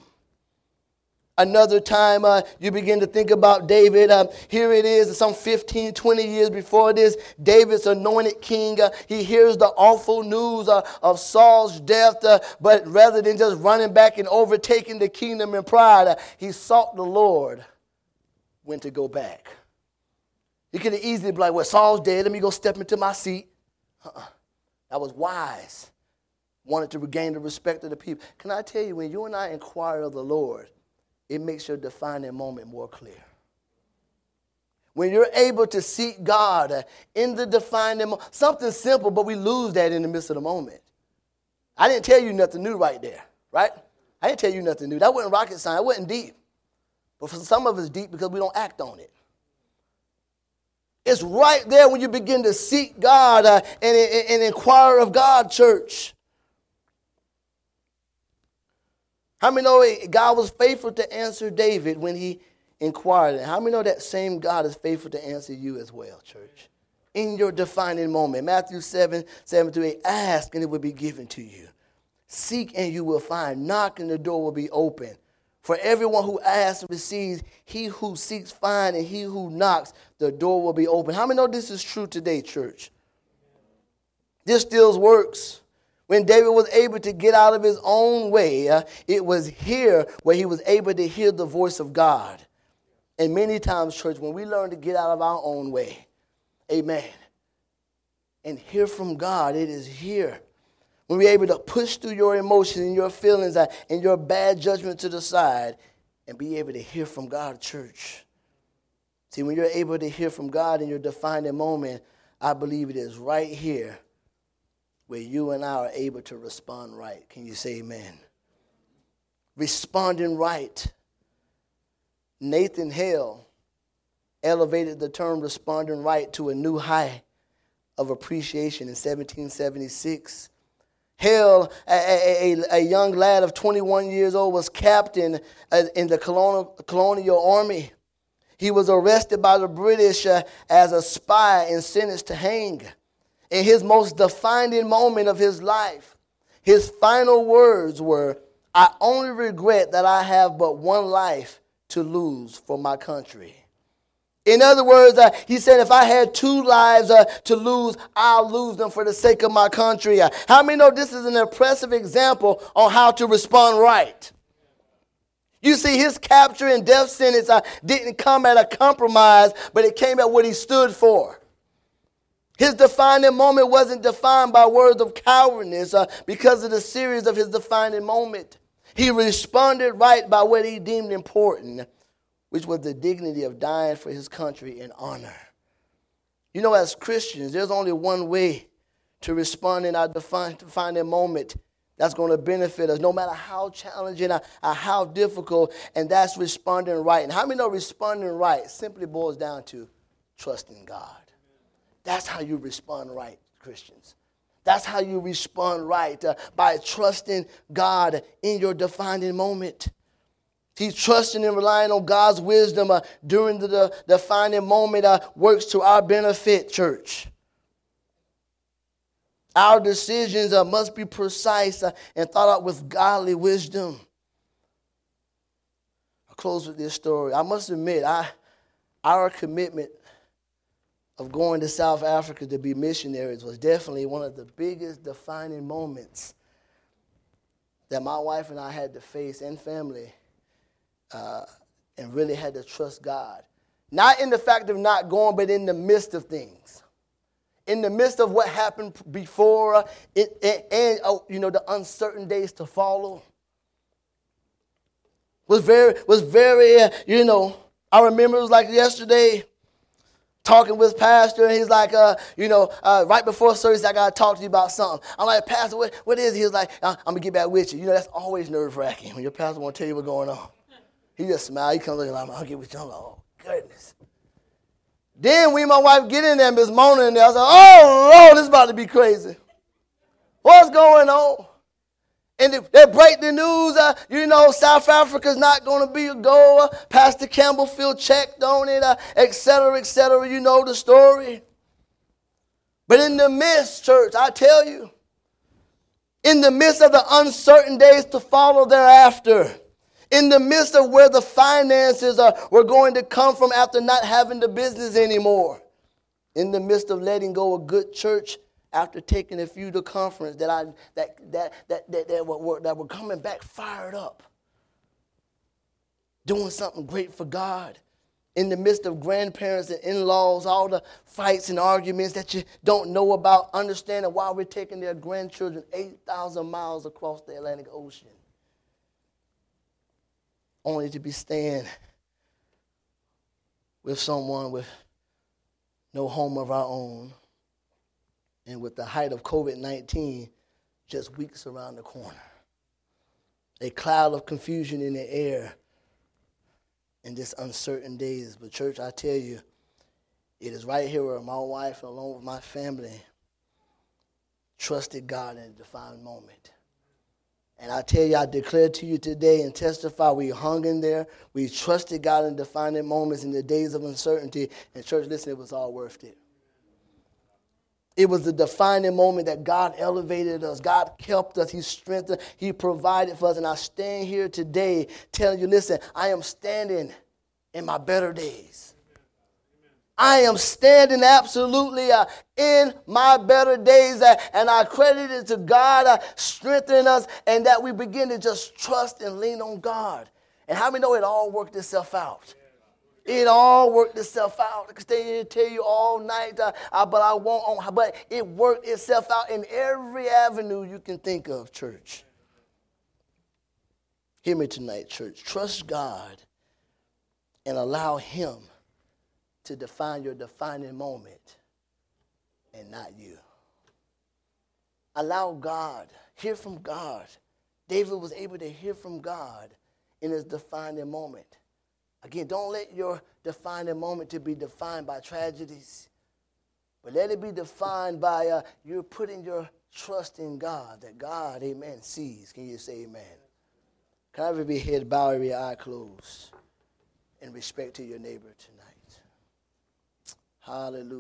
Another 1.40 1.80
time 1.80 2.26
uh, 2.26 2.42
you 2.60 2.72
begin 2.72 3.00
to 3.00 3.06
think 3.06 3.30
about 3.30 3.68
David. 3.68 4.10
Uh, 4.10 4.26
here 4.48 4.74
it 4.74 4.86
is, 4.86 5.16
some 5.16 5.36
15, 5.36 5.94
20 5.94 6.28
years 6.28 6.50
before 6.50 6.94
this, 6.94 7.16
David's 7.44 7.86
anointed 7.86 8.42
king. 8.42 8.82
Uh, 8.82 8.90
he 9.08 9.24
hears 9.24 9.56
the 9.56 9.68
awful 9.68 10.24
news 10.24 10.68
uh, 10.68 10.82
of 11.04 11.20
Saul's 11.20 11.80
death, 11.80 12.24
uh, 12.24 12.40
but 12.60 12.88
rather 12.88 13.22
than 13.22 13.38
just 13.38 13.62
running 13.62 13.94
back 13.94 14.18
and 14.18 14.28
overtaking 14.30 14.98
the 14.98 15.08
kingdom 15.08 15.54
in 15.54 15.64
pride, 15.64 16.08
uh, 16.08 16.16
he 16.38 16.52
sought 16.52 16.96
the 16.96 17.04
Lord 17.04 17.64
when 18.64 18.80
to 18.80 18.90
go 18.90 19.08
back. 19.08 19.48
He 20.72 20.80
could 20.80 20.94
have 20.94 21.04
easily 21.04 21.32
be 21.32 21.38
like, 21.38 21.54
well, 21.54 21.66
Saul's 21.66 22.02
dead. 22.02 22.26
Let 22.26 22.32
me 22.32 22.40
go 22.40 22.50
step 22.50 22.78
into 22.78 22.98
my 22.98 23.14
seat. 23.14 23.48
Uh-uh. 24.04 24.26
That 24.90 25.00
was 25.00 25.14
wise 25.14 25.92
wanted 26.68 26.92
to 26.92 27.00
regain 27.00 27.34
the 27.34 27.40
respect 27.40 27.84
of 27.84 27.90
the 27.90 27.96
people. 27.96 28.24
Can 28.38 28.52
I 28.52 28.62
tell 28.62 28.84
you, 28.84 28.96
when 28.96 29.10
you 29.10 29.26
and 29.26 29.36
I 29.36 29.50
inquire 29.50 30.04
of 30.04 30.14
the 30.14 30.24
Lord, 30.24 30.68
it 31.30 31.42
makes 31.42 31.68
your 31.68 31.78
defining 31.78 32.34
moment 32.34 32.68
more 32.68 32.88
clear. 32.88 33.24
When 34.94 35.12
you're 35.12 35.30
able 35.34 35.68
to 35.68 35.82
seek 35.82 36.24
God 36.24 36.72
uh, 36.72 36.82
in 37.14 37.36
the 37.36 37.46
defining 37.46 38.10
moment, 38.10 38.34
something 38.34 38.72
simple, 38.72 39.12
but 39.12 39.26
we 39.26 39.36
lose 39.36 39.74
that 39.74 39.92
in 39.92 40.02
the 40.02 40.08
midst 40.08 40.32
of 40.32 40.36
the 40.36 40.42
moment. 40.42 40.82
I 41.78 41.88
didn't 41.88 42.06
tell 42.06 42.20
you 42.20 42.34
nothing 42.34 42.64
new 42.64 42.78
right 42.78 43.00
there, 43.02 43.24
right? 43.52 43.72
I 44.22 44.30
didn't 44.30 44.40
tell 44.40 44.52
you 44.52 44.64
nothing 44.64 44.90
new. 44.90 44.98
That 44.98 45.14
wasn't 45.14 45.34
rocket 45.34 45.60
science. 45.60 45.82
It 45.82 45.86
wasn't 45.86 46.08
deep. 46.08 46.36
But 47.20 47.30
for 47.30 47.36
some 47.36 47.68
of 47.68 47.78
us, 47.78 47.90
deep 47.90 48.12
because 48.12 48.30
we 48.30 48.40
don't 48.40 48.56
act 48.56 48.82
on 48.82 49.00
it. 49.00 49.12
It's 51.06 51.22
right 51.22 51.64
there 51.70 51.88
when 51.88 52.02
you 52.02 52.10
begin 52.10 52.44
to 52.44 52.54
seek 52.54 53.00
God 53.00 53.46
uh, 53.46 53.62
and, 53.82 53.98
and, 53.98 54.30
and 54.30 54.44
inquire 54.44 55.00
of 55.00 55.14
God, 55.14 55.50
church. 55.50 56.14
How 59.40 59.52
many 59.52 59.66
know 59.66 59.86
God 60.10 60.38
was 60.38 60.50
faithful 60.50 60.92
to 60.94 61.14
answer 61.14 61.50
David 61.50 61.98
when 61.98 62.16
he 62.16 62.40
inquired? 62.80 63.42
How 63.42 63.60
many 63.60 63.72
know 63.72 63.84
that 63.84 64.02
same 64.02 64.40
God 64.40 64.66
is 64.66 64.76
faithful 64.76 65.12
to 65.12 65.26
answer 65.26 65.54
you 65.54 65.78
as 65.80 65.92
well, 65.92 66.20
church? 66.24 66.70
In 67.14 67.38
your 67.38 67.52
defining 67.52 68.12
moment. 68.12 68.46
Matthew 68.46 68.82
7, 68.82 69.24
7 69.46 69.74
to 69.74 69.84
8. 69.84 70.02
Ask 70.06 70.56
and 70.56 70.64
it 70.64 70.68
will 70.68 70.80
be 70.80 70.92
given 70.92 71.28
to 71.28 71.42
you. 71.42 71.68
Seek 72.28 72.74
and 72.76 72.94
you 72.94 73.04
will 73.04 73.20
find. 73.20 73.66
Knock 73.66 74.00
and 74.00 74.10
the 74.10 74.18
door 74.18 74.44
will 74.44 74.52
be 74.52 74.70
open. 74.72 75.16
For 75.62 75.78
everyone 75.82 76.24
who 76.24 76.40
asks 76.40 76.86
receives, 76.90 77.44
he 77.66 77.88
who 77.88 78.16
seeks 78.16 78.52
finds, 78.52 78.98
and 78.98 79.06
he 79.06 79.24
who 79.24 79.50
knocks, 79.50 79.92
the 80.18 80.32
door 80.32 80.64
will 80.64 80.72
be 80.72 80.88
open. 80.88 81.14
How 81.14 81.26
many 81.26 81.36
know 81.36 81.48
this 81.48 81.70
is 81.70 81.84
true 81.84 82.08
today, 82.08 82.42
church? 82.42 82.90
This 84.46 84.62
still 84.62 84.98
works. 84.98 85.60
When 86.08 86.26
David 86.26 86.50
was 86.50 86.70
able 86.70 87.00
to 87.00 87.12
get 87.12 87.34
out 87.34 87.54
of 87.54 87.64
his 87.64 87.80
own 87.84 88.32
way, 88.32 88.70
uh, 88.70 88.84
it 89.08 89.24
was 89.24 89.48
here 89.48 90.08
where 90.24 90.36
he 90.36 90.46
was 90.46 90.62
able 90.66 90.94
to 90.94 91.08
hear 91.08 91.32
the 91.32 91.46
voice 91.46 91.80
of 91.80 91.92
God. 91.94 92.42
And 93.20 93.36
many 93.36 93.60
times, 93.60 93.96
church, 93.96 94.18
when 94.18 94.34
we 94.34 94.46
learn 94.46 94.70
to 94.70 94.78
get 94.78 94.96
out 94.96 95.10
of 95.10 95.22
our 95.22 95.42
own 95.44 95.70
way, 95.72 96.08
amen, 96.72 97.04
and 98.46 98.58
hear 98.58 98.88
from 98.88 99.18
God, 99.18 99.56
it 99.56 99.70
is 99.70 99.86
here 99.86 100.40
when 101.08 101.20
we're 101.20 101.30
able 101.30 101.48
to 101.48 101.60
push 101.60 101.98
through 101.98 102.14
your 102.14 102.38
emotions 102.38 102.86
and 102.86 102.96
your 102.96 103.10
feelings 103.10 103.58
and 103.58 104.02
your 104.02 104.16
bad 104.18 104.60
judgment 104.62 105.00
to 105.02 105.10
the 105.10 105.22
side 105.22 105.76
and 106.28 106.38
be 106.38 106.58
able 106.58 106.74
to 106.74 106.82
hear 106.82 107.06
from 107.06 107.28
God, 107.28 107.60
church. 107.60 108.26
See, 109.32 109.44
when 109.44 109.58
you're 109.58 109.66
able 109.66 109.98
to 109.98 110.10
hear 110.10 110.30
from 110.30 110.50
God 110.50 110.82
in 110.82 110.88
your 110.88 111.00
defining 111.00 111.56
moment, 111.56 112.02
I 112.40 112.54
believe 112.54 112.90
it 112.90 112.96
is 112.96 113.18
right 113.18 113.50
here 113.50 114.00
where 115.08 115.20
you 115.20 115.52
and 115.52 115.64
I 115.64 115.74
are 115.74 115.92
able 115.94 116.22
to 116.24 116.38
respond 116.38 116.98
right. 116.98 117.28
Can 117.30 117.46
you 117.46 117.56
say 117.56 117.80
amen? 117.80 118.14
Responding 119.56 120.38
right. 120.38 120.86
Nathan 122.40 122.92
Hale 122.92 123.48
elevated 124.44 125.00
the 125.00 125.10
term 125.10 125.42
responding 125.42 126.04
right 126.04 126.32
to 126.34 126.50
a 126.50 126.56
new 126.56 126.78
high 126.78 127.24
of 127.98 128.12
appreciation 128.12 128.84
in 128.84 128.92
1776 128.92 130.50
Hale, 131.18 131.72
a, 131.88 131.94
a, 131.94 132.64
a, 132.74 132.80
young 132.80 133.14
lad 133.14 133.42
of 133.42 133.56
21 133.56 134.12
years 134.12 134.36
old, 134.36 134.54
was 134.54 134.70
captain 134.70 135.40
uh, 135.72 135.84
in 135.96 136.06
the 136.06 136.18
colonial, 136.18 136.66
colonial 136.86 137.44
army. 137.44 137.92
He 138.60 138.70
was 138.70 138.88
arrested 138.88 139.42
by 139.42 139.58
the 139.58 139.68
British 139.68 140.28
uh, 140.28 140.44
as 140.70 140.92
a 140.92 141.02
spy 141.02 141.66
and 141.72 141.84
sentenced 141.84 142.28
to 142.28 142.36
hang. 142.36 142.84
In 143.50 143.64
his 143.64 143.84
most 143.84 144.18
defining 144.18 144.90
moment 144.90 145.30
of 145.30 145.38
his 145.38 145.62
life, 145.62 146.18
his 146.62 146.90
final 146.90 147.46
words 147.46 148.02
were, 148.02 148.38
I 148.74 148.90
only 149.00 149.30
regret 149.32 149.92
that 149.94 150.06
I 150.06 150.24
have 150.24 150.58
but 150.58 150.78
one 150.78 151.06
life 151.06 151.62
to 151.90 152.04
lose 152.04 152.58
for 152.58 152.78
my 152.78 152.98
country. 152.98 153.56
In 154.46 154.62
other 154.62 154.84
words, 154.84 155.18
uh, 155.18 155.30
he 155.46 155.58
said, 155.58 155.82
if 155.82 155.92
I 155.92 156.06
had 156.06 156.34
two 156.34 156.64
lives 156.64 157.10
uh, 157.10 157.26
to 157.46 157.56
lose, 157.56 157.98
I'll 158.16 158.50
lose 158.50 158.78
them 158.78 158.90
for 158.90 159.04
the 159.04 159.14
sake 159.14 159.44
of 159.44 159.52
my 159.52 159.68
country. 159.68 160.22
Uh, 160.22 160.30
how 160.48 160.64
many 160.64 160.78
know 160.78 160.90
this 160.90 161.12
is 161.12 161.26
an 161.26 161.36
impressive 161.36 161.92
example 161.92 162.64
on 162.74 162.92
how 162.92 163.12
to 163.12 163.28
respond 163.28 163.80
right? 163.80 164.32
You 165.62 165.76
see, 165.76 165.98
his 165.98 166.18
capture 166.18 166.68
and 166.68 166.86
death 166.86 167.10
sentence 167.10 167.50
uh, 167.50 167.62
didn't 167.84 168.18
come 168.18 168.46
at 168.46 168.58
a 168.58 168.78
compromise, 168.78 169.52
but 169.74 169.84
it 169.84 169.96
came 169.98 170.20
at 170.20 170.32
what 170.32 170.46
he 170.46 170.54
stood 170.54 170.92
for. 170.92 171.42
His 172.58 172.74
defining 172.74 173.36
moment 173.36 173.70
wasn't 173.70 174.02
defined 174.02 174.54
by 174.54 174.66
words 174.66 175.02
of 175.02 175.14
cowardness 175.14 175.94
uh, 175.94 176.08
because 176.26 176.64
of 176.64 176.72
the 176.72 176.82
series 176.82 177.28
of 177.28 177.36
his 177.36 177.50
defining 177.50 178.04
moment. 178.04 178.58
He 178.96 179.12
responded 179.12 179.94
right 179.94 180.28
by 180.30 180.42
what 180.42 180.66
he 180.66 180.80
deemed 180.80 181.12
important 181.12 181.88
which 182.50 182.66
was 182.66 182.82
the 182.82 182.94
dignity 182.94 183.44
of 183.44 183.60
dying 183.60 183.96
for 183.96 184.12
his 184.12 184.28
country 184.28 184.80
in 184.80 184.92
honor. 184.98 185.36
You 186.54 186.62
know, 186.62 186.74
as 186.74 186.96
Christians, 186.96 187.52
there's 187.52 187.72
only 187.72 187.92
one 187.92 188.30
way 188.30 188.68
to 189.22 189.34
respond 189.34 189.86
in 189.86 189.96
our 189.96 190.08
defining 190.08 191.08
moment 191.08 191.56
that's 191.98 192.14
going 192.14 192.32
to 192.32 192.38
benefit 192.38 192.90
us, 192.90 193.00
no 193.00 193.12
matter 193.12 193.34
how 193.34 193.70
challenging 193.72 194.32
or, 194.32 194.42
how 194.62 195.06
difficult, 195.06 195.74
and 195.96 196.10
that's 196.10 196.38
responding 196.38 196.96
right. 196.96 197.24
And 197.24 197.34
how 197.34 197.46
many 197.46 197.58
know 197.58 197.70
responding 197.70 198.30
right 198.30 198.70
simply 198.70 199.06
boils 199.08 199.36
down 199.36 199.64
to 199.66 199.90
trusting 200.38 200.86
God? 200.86 201.27
That's 202.08 202.26
how 202.26 202.40
you 202.40 202.56
respond 202.56 203.14
right, 203.14 203.38
Christians. 203.60 204.16
That's 204.64 204.86
how 204.86 205.02
you 205.02 205.20
respond 205.20 205.90
right 205.90 206.24
uh, 206.24 206.36
by 206.56 206.78
trusting 206.78 207.46
God 207.74 208.24
in 208.42 208.62
your 208.62 208.74
defining 208.74 209.36
moment. 209.36 209.90
He's 210.78 210.96
trusting 210.96 211.44
and 211.44 211.54
relying 211.54 211.92
on 211.92 212.06
God's 212.06 212.40
wisdom 212.40 212.92
uh, 212.92 213.02
during 213.26 213.60
the, 213.60 213.68
the 213.68 213.94
defining 214.08 214.66
moment 214.66 215.04
uh, 215.04 215.20
works 215.36 215.66
to 215.66 215.82
our 215.82 216.02
benefit, 216.02 216.72
church. 216.72 217.28
Our 219.54 219.82
decisions 219.82 220.54
uh, 220.54 220.64
must 220.64 220.96
be 220.96 221.04
precise 221.04 221.84
uh, 221.84 221.92
and 222.16 222.32
thought 222.32 222.48
out 222.48 222.64
with 222.64 222.88
godly 222.88 223.36
wisdom. 223.36 224.00
I'll 226.30 226.36
close 226.38 226.70
with 226.70 226.78
this 226.78 226.94
story. 226.94 227.34
I 227.34 227.42
must 227.42 227.70
admit, 227.70 228.06
I, 228.06 228.30
our 229.04 229.30
commitment 229.30 229.90
of 231.18 231.32
going 231.32 231.60
to 231.62 231.68
South 231.68 232.04
Africa 232.04 232.46
to 232.46 232.60
be 232.60 232.74
missionaries 232.74 233.44
was 233.44 233.58
definitely 233.58 234.06
one 234.06 234.22
of 234.22 234.36
the 234.36 234.46
biggest 234.56 235.04
defining 235.04 235.68
moments 235.68 236.36
that 237.90 238.04
my 238.04 238.18
wife 238.18 238.50
and 238.50 238.60
I 238.60 238.72
had 238.72 238.94
to 238.94 239.02
face 239.02 239.42
and 239.42 239.60
family 239.60 240.14
uh, 241.12 241.46
and 241.98 242.14
really 242.14 242.36
had 242.36 242.54
to 242.54 242.64
trust 242.64 243.02
God. 243.02 243.44
Not 243.92 244.20
in 244.20 244.30
the 244.30 244.38
fact 244.38 244.70
of 244.70 244.78
not 244.78 245.10
going, 245.10 245.36
but 245.36 245.50
in 245.50 245.66
the 245.66 245.74
midst 245.74 246.14
of 246.14 246.26
things. 246.26 246.84
In 247.66 247.82
the 247.82 247.90
midst 247.90 248.20
of 248.20 248.32
what 248.32 248.48
happened 248.48 249.02
before 249.12 249.86
it, 250.14 250.38
it, 250.42 250.68
and, 250.72 251.00
uh, 251.04 251.18
you 251.30 251.40
know, 251.40 251.50
the 251.50 251.64
uncertain 251.74 252.28
days 252.28 252.52
to 252.54 252.66
follow. 252.66 253.24
Was 255.48 255.64
very, 255.64 255.96
was 256.08 256.22
very, 256.22 256.82
uh, 256.82 256.90
you 257.08 257.24
know, 257.24 257.56
I 257.92 258.02
remember 258.04 258.38
it 258.38 258.42
was 258.42 258.50
like 258.50 258.70
yesterday 258.70 259.44
talking 260.48 260.78
with 260.78 260.98
pastor 260.98 261.46
and 261.46 261.52
he's 261.52 261.70
like 261.70 261.94
uh, 261.94 262.16
you 262.38 262.48
know 262.48 262.72
uh, 262.84 263.06
right 263.08 263.26
before 263.26 263.56
service 263.56 263.84
i 263.84 263.92
gotta 263.92 264.14
talk 264.14 264.38
to 264.38 264.42
you 264.42 264.48
about 264.48 264.72
something 264.72 265.06
i'm 265.20 265.26
like 265.26 265.46
pastor 265.46 265.78
what, 265.78 265.94
what 266.06 266.18
is 266.18 266.34
it? 266.34 266.38
he 266.38 266.44
was 266.44 266.54
like 266.54 266.72
uh, 266.82 266.96
i'm 267.06 267.14
gonna 267.14 267.20
get 267.20 267.34
back 267.34 267.50
with 267.50 267.74
you 267.74 267.80
you 267.80 267.86
know 267.86 267.94
that's 267.94 268.08
always 268.08 268.50
nerve-wracking 268.50 269.14
when 269.14 269.22
your 269.22 269.32
pastor 269.32 269.60
want 269.60 269.76
to 269.76 269.80
tell 269.80 269.88
you 269.88 269.96
what's 269.96 270.08
going 270.08 270.30
on 270.30 270.50
he 271.18 271.26
just 271.26 271.48
smiled. 271.48 271.74
He 271.74 271.80
comes 271.80 271.98
looking 271.98 272.14
like, 272.14 272.30
I'll 272.30 272.46
get 272.46 272.60
with 272.60 272.72
you. 272.72 272.80
I'm 272.80 272.90
like, 272.90 272.98
oh, 272.98 273.22
goodness. 273.44 273.96
Then 275.20 275.52
we 275.52 275.66
my 275.66 275.80
wife 275.80 276.08
get 276.10 276.24
in 276.24 276.38
there 276.38 276.52
this 276.52 276.70
morning 276.70 277.08
and 277.08 277.18
I 277.18 277.26
was 277.26 277.36
like, 277.36 277.48
oh, 277.48 278.12
Lord, 278.14 278.38
this 278.38 278.44
is 278.44 278.50
about 278.50 278.68
to 278.68 278.76
be 278.76 278.86
crazy. 278.86 279.36
What's 280.44 280.70
going 280.70 281.10
on? 281.10 281.47
And 282.40 282.54
if 282.54 282.72
they 282.72 282.86
break 282.86 283.20
the 283.20 283.32
news, 283.32 283.76
uh, 283.78 283.96
you 284.10 284.28
know, 284.28 284.52
South 284.52 284.88
Africa's 284.88 285.38
not 285.38 285.66
going 285.66 285.88
to 285.88 285.92
be 285.92 286.06
a 286.08 286.16
goer. 286.16 286.70
Pastor 286.90 287.26
Campbell 287.26 287.66
feel 287.66 287.96
checked 287.96 288.44
on 288.44 288.70
it, 288.70 288.84
uh, 288.84 288.96
et 289.16 289.34
cetera, 289.34 289.78
et. 289.78 290.30
You 290.30 290.40
know 290.40 290.64
the 290.64 290.76
story. 290.76 291.42
But 292.88 293.00
in 293.00 293.18
the 293.18 293.28
midst, 293.28 293.84
church, 293.84 294.14
I 294.16 294.30
tell 294.30 294.66
you, 294.66 294.92
in 296.24 296.42
the 296.42 296.52
midst 296.52 296.82
of 296.82 296.92
the 296.92 297.04
uncertain 297.10 297.78
days 297.78 298.06
to 298.06 298.20
follow 298.20 298.66
thereafter, 298.66 299.52
in 300.12 300.30
the 300.30 300.40
midst 300.40 300.76
of 300.76 300.90
where 300.90 301.10
the 301.10 301.22
finances 301.22 302.20
are, 302.20 302.36
were 302.52 302.64
going 302.64 302.94
to 302.94 303.04
come 303.04 303.36
from 303.36 303.52
after 303.52 303.82
not 303.82 304.06
having 304.06 304.40
the 304.40 304.48
business 304.48 304.96
anymore, 304.96 305.62
in 306.36 306.52
the 306.52 306.60
midst 306.60 306.92
of 306.92 307.02
letting 307.02 307.34
go 307.34 307.56
a 307.56 307.60
good 307.60 307.94
church 307.94 308.38
after 308.78 309.02
taking 309.02 309.42
a 309.42 309.48
few 309.48 309.72
to 309.72 309.82
conference 309.82 310.38
that 310.38 310.50
I 310.50 310.66
that 310.96 311.18
that 311.32 311.54
that 311.68 311.92
that, 311.92 312.08
that 312.08 312.26
were, 312.26 312.60
that 312.62 312.78
were 312.78 312.88
coming 312.88 313.20
back 313.20 313.42
fired 313.44 313.96
up, 313.96 314.24
doing 316.26 316.52
something 316.52 316.86
great 316.86 317.14
for 317.14 317.26
God. 317.26 317.80
in 318.38 318.50
the 318.50 318.58
midst 318.58 318.86
of 318.86 319.00
grandparents 319.00 319.72
and 319.72 319.84
in 319.84 320.06
laws, 320.06 320.46
all 320.46 320.70
the 320.70 320.84
fights 321.06 321.50
and 321.50 321.58
arguments 321.58 322.14
that 322.14 322.36
you 322.36 322.44
don't 322.64 322.92
know 322.92 323.14
about, 323.14 323.50
understanding 323.52 324.14
why 324.14 324.30
we're 324.30 324.46
taking 324.46 324.80
their 324.80 324.94
grandchildren 324.94 325.64
8,000 325.74 326.46
miles 326.46 326.86
across 326.86 327.24
the 327.24 327.36
Atlantic 327.36 327.66
Ocean, 327.72 328.10
only 330.64 330.88
to 330.92 331.00
be 331.00 331.10
staying 331.10 331.66
with 333.84 333.98
someone 333.98 334.52
with 334.52 334.68
no 335.96 336.08
home 336.08 336.38
of 336.38 336.52
our 336.52 336.66
own, 336.68 337.12
and 338.48 338.62
with 338.62 338.76
the 338.76 338.86
height 338.86 339.12
of 339.12 339.24
COVID 339.24 339.58
19 339.58 340.30
just 340.88 341.18
weeks 341.18 341.46
around 341.46 341.76
the 341.76 341.82
corner. 341.82 342.16
A 343.60 343.70
cloud 343.70 344.14
of 344.14 344.26
confusion 344.26 344.82
in 344.82 344.94
the 344.94 345.14
air 345.14 345.54
in 347.04 347.14
this 347.14 347.34
uncertain 347.38 347.98
days. 347.98 348.38
But, 348.40 348.52
church, 348.52 348.80
I 348.80 348.92
tell 348.92 349.16
you, 349.16 349.40
it 350.40 350.54
is 350.54 350.66
right 350.66 350.88
here 350.88 351.04
where 351.04 351.20
my 351.20 351.40
wife, 351.40 351.84
along 351.84 352.16
with 352.16 352.24
my 352.24 352.40
family, 352.40 353.02
trusted 354.58 355.08
God 355.08 355.38
in 355.38 355.44
a 355.44 355.50
defined 355.50 356.04
moment. 356.04 356.52
And 357.60 357.72
I 357.72 357.82
tell 357.82 358.04
you, 358.04 358.16
I 358.18 358.28
declare 358.28 358.70
to 358.70 358.86
you 358.86 359.00
today 359.00 359.42
and 359.42 359.54
testify, 359.54 360.12
we 360.12 360.30
hung 360.30 360.66
in 360.66 360.80
there. 360.80 361.08
We 361.34 361.50
trusted 361.50 362.04
God 362.04 362.26
in 362.26 362.36
defining 362.36 362.88
moments 362.88 363.24
in 363.24 363.32
the 363.32 363.42
days 363.42 363.74
of 363.74 363.84
uncertainty. 363.84 364.52
And, 364.76 364.86
church, 364.86 365.08
listen, 365.08 365.32
it 365.32 365.38
was 365.38 365.52
all 365.52 365.74
worth 365.74 366.04
it. 366.04 366.18
It 367.98 368.08
was 368.08 368.24
the 368.24 368.32
defining 368.32 368.96
moment 368.96 369.26
that 369.26 369.44
God 369.44 369.74
elevated 369.78 370.44
us. 370.44 370.62
God 370.62 370.92
helped 371.04 371.40
us. 371.40 371.50
He 371.50 371.62
strengthened. 371.62 372.22
He 372.38 372.54
provided 372.54 373.18
for 373.18 373.30
us. 373.30 373.38
And 373.38 373.48
I 373.48 373.56
stand 373.56 374.08
here 374.08 374.30
today 374.30 374.88
telling 375.12 375.40
you, 375.40 375.48
listen, 375.48 375.80
I 375.96 376.10
am 376.10 376.22
standing 376.22 376.94
in 377.54 377.66
my 377.66 377.80
better 377.80 378.14
days. 378.14 378.76
I 379.98 380.20
am 380.20 380.38
standing 380.38 381.02
absolutely 381.02 381.92
uh, 381.92 382.06
in 382.36 382.72
my 382.86 383.18
better 383.18 383.58
days, 383.58 384.00
uh, 384.04 384.16
and 384.32 384.48
I 384.48 384.64
credit 384.64 385.10
it 385.10 385.26
to 385.28 385.38
God 385.38 385.88
uh, 385.88 385.98
strengthening 386.16 386.86
us, 386.86 387.08
and 387.26 387.44
that 387.48 387.64
we 387.64 387.72
begin 387.72 388.10
to 388.10 388.20
just 388.20 388.56
trust 388.56 389.02
and 389.02 389.20
lean 389.20 389.42
on 389.42 389.60
God. 389.60 390.08
And 390.48 390.56
how 390.56 390.70
we 390.70 390.78
know 390.78 390.94
it 390.94 391.04
all 391.04 391.32
worked 391.32 391.56
itself 391.56 391.96
out? 391.96 392.36
It 393.08 393.26
all 393.26 393.72
worked 393.72 393.98
itself 393.98 394.38
out. 394.38 394.68
I 394.70 394.74
could 394.74 394.82
stay 394.82 395.04
here 395.04 395.20
and 395.22 395.30
tell 395.30 395.48
you 395.48 395.64
all 395.64 395.98
night, 395.98 396.38
uh, 396.40 396.52
uh, 396.74 396.86
but 396.86 397.02
I 397.02 397.14
won't. 397.14 397.74
But 397.74 397.96
it 398.10 398.28
worked 398.28 398.68
itself 398.68 399.08
out 399.10 399.30
in 399.32 399.46
every 399.50 400.10
avenue 400.10 400.70
you 400.70 400.80
can 400.80 401.00
think 401.00 401.30
of, 401.30 401.54
church. 401.54 402.04
Hear 404.20 404.36
me 404.36 404.46
tonight, 404.46 404.90
church. 404.90 405.24
Trust 405.24 405.68
God 405.68 406.22
and 407.46 407.58
allow 407.58 407.96
Him 407.96 408.40
to 409.46 409.56
define 409.56 410.04
your 410.04 410.14
defining 410.14 410.76
moment 410.76 411.38
and 412.54 412.70
not 412.70 412.92
you. 412.98 413.18
Allow 414.98 415.32
God, 415.34 415.88
hear 416.16 416.36
from 416.36 416.62
God. 416.62 417.06
David 417.70 417.94
was 417.94 418.12
able 418.12 418.38
to 418.38 418.50
hear 418.50 418.74
from 418.74 419.00
God 419.00 419.54
in 420.02 420.12
his 420.12 420.26
defining 420.26 420.90
moment. 420.90 421.38
Again, 422.04 422.28
don't 422.28 422.52
let 422.52 422.74
your 422.74 423.02
defining 423.24 423.80
moment 423.80 424.10
to 424.12 424.20
be 424.20 424.36
defined 424.36 424.88
by 424.88 425.00
tragedies, 425.00 425.90
but 426.84 426.94
let 426.94 427.12
it 427.12 427.22
be 427.22 427.32
defined 427.32 428.00
by 428.00 428.28
uh, 428.28 428.42
you 428.64 428.84
putting 428.84 429.24
your 429.24 429.50
trust 429.74 430.20
in 430.20 430.38
God, 430.38 430.82
that 430.82 430.98
God, 430.98 431.44
amen, 431.44 431.82
sees. 431.82 432.32
Can 432.32 432.48
you 432.48 432.58
say 432.58 432.84
amen? 432.84 433.04
Can 434.14 434.24
I 434.40 434.44
be 434.44 434.58
head 434.58 434.92
every 434.92 435.34
eye 435.34 435.56
closed, 435.60 436.32
in 437.22 437.34
respect 437.34 437.76
to 437.76 437.84
your 437.84 438.00
neighbor 438.00 438.34
tonight? 438.38 439.00
Hallelujah. 440.40 440.96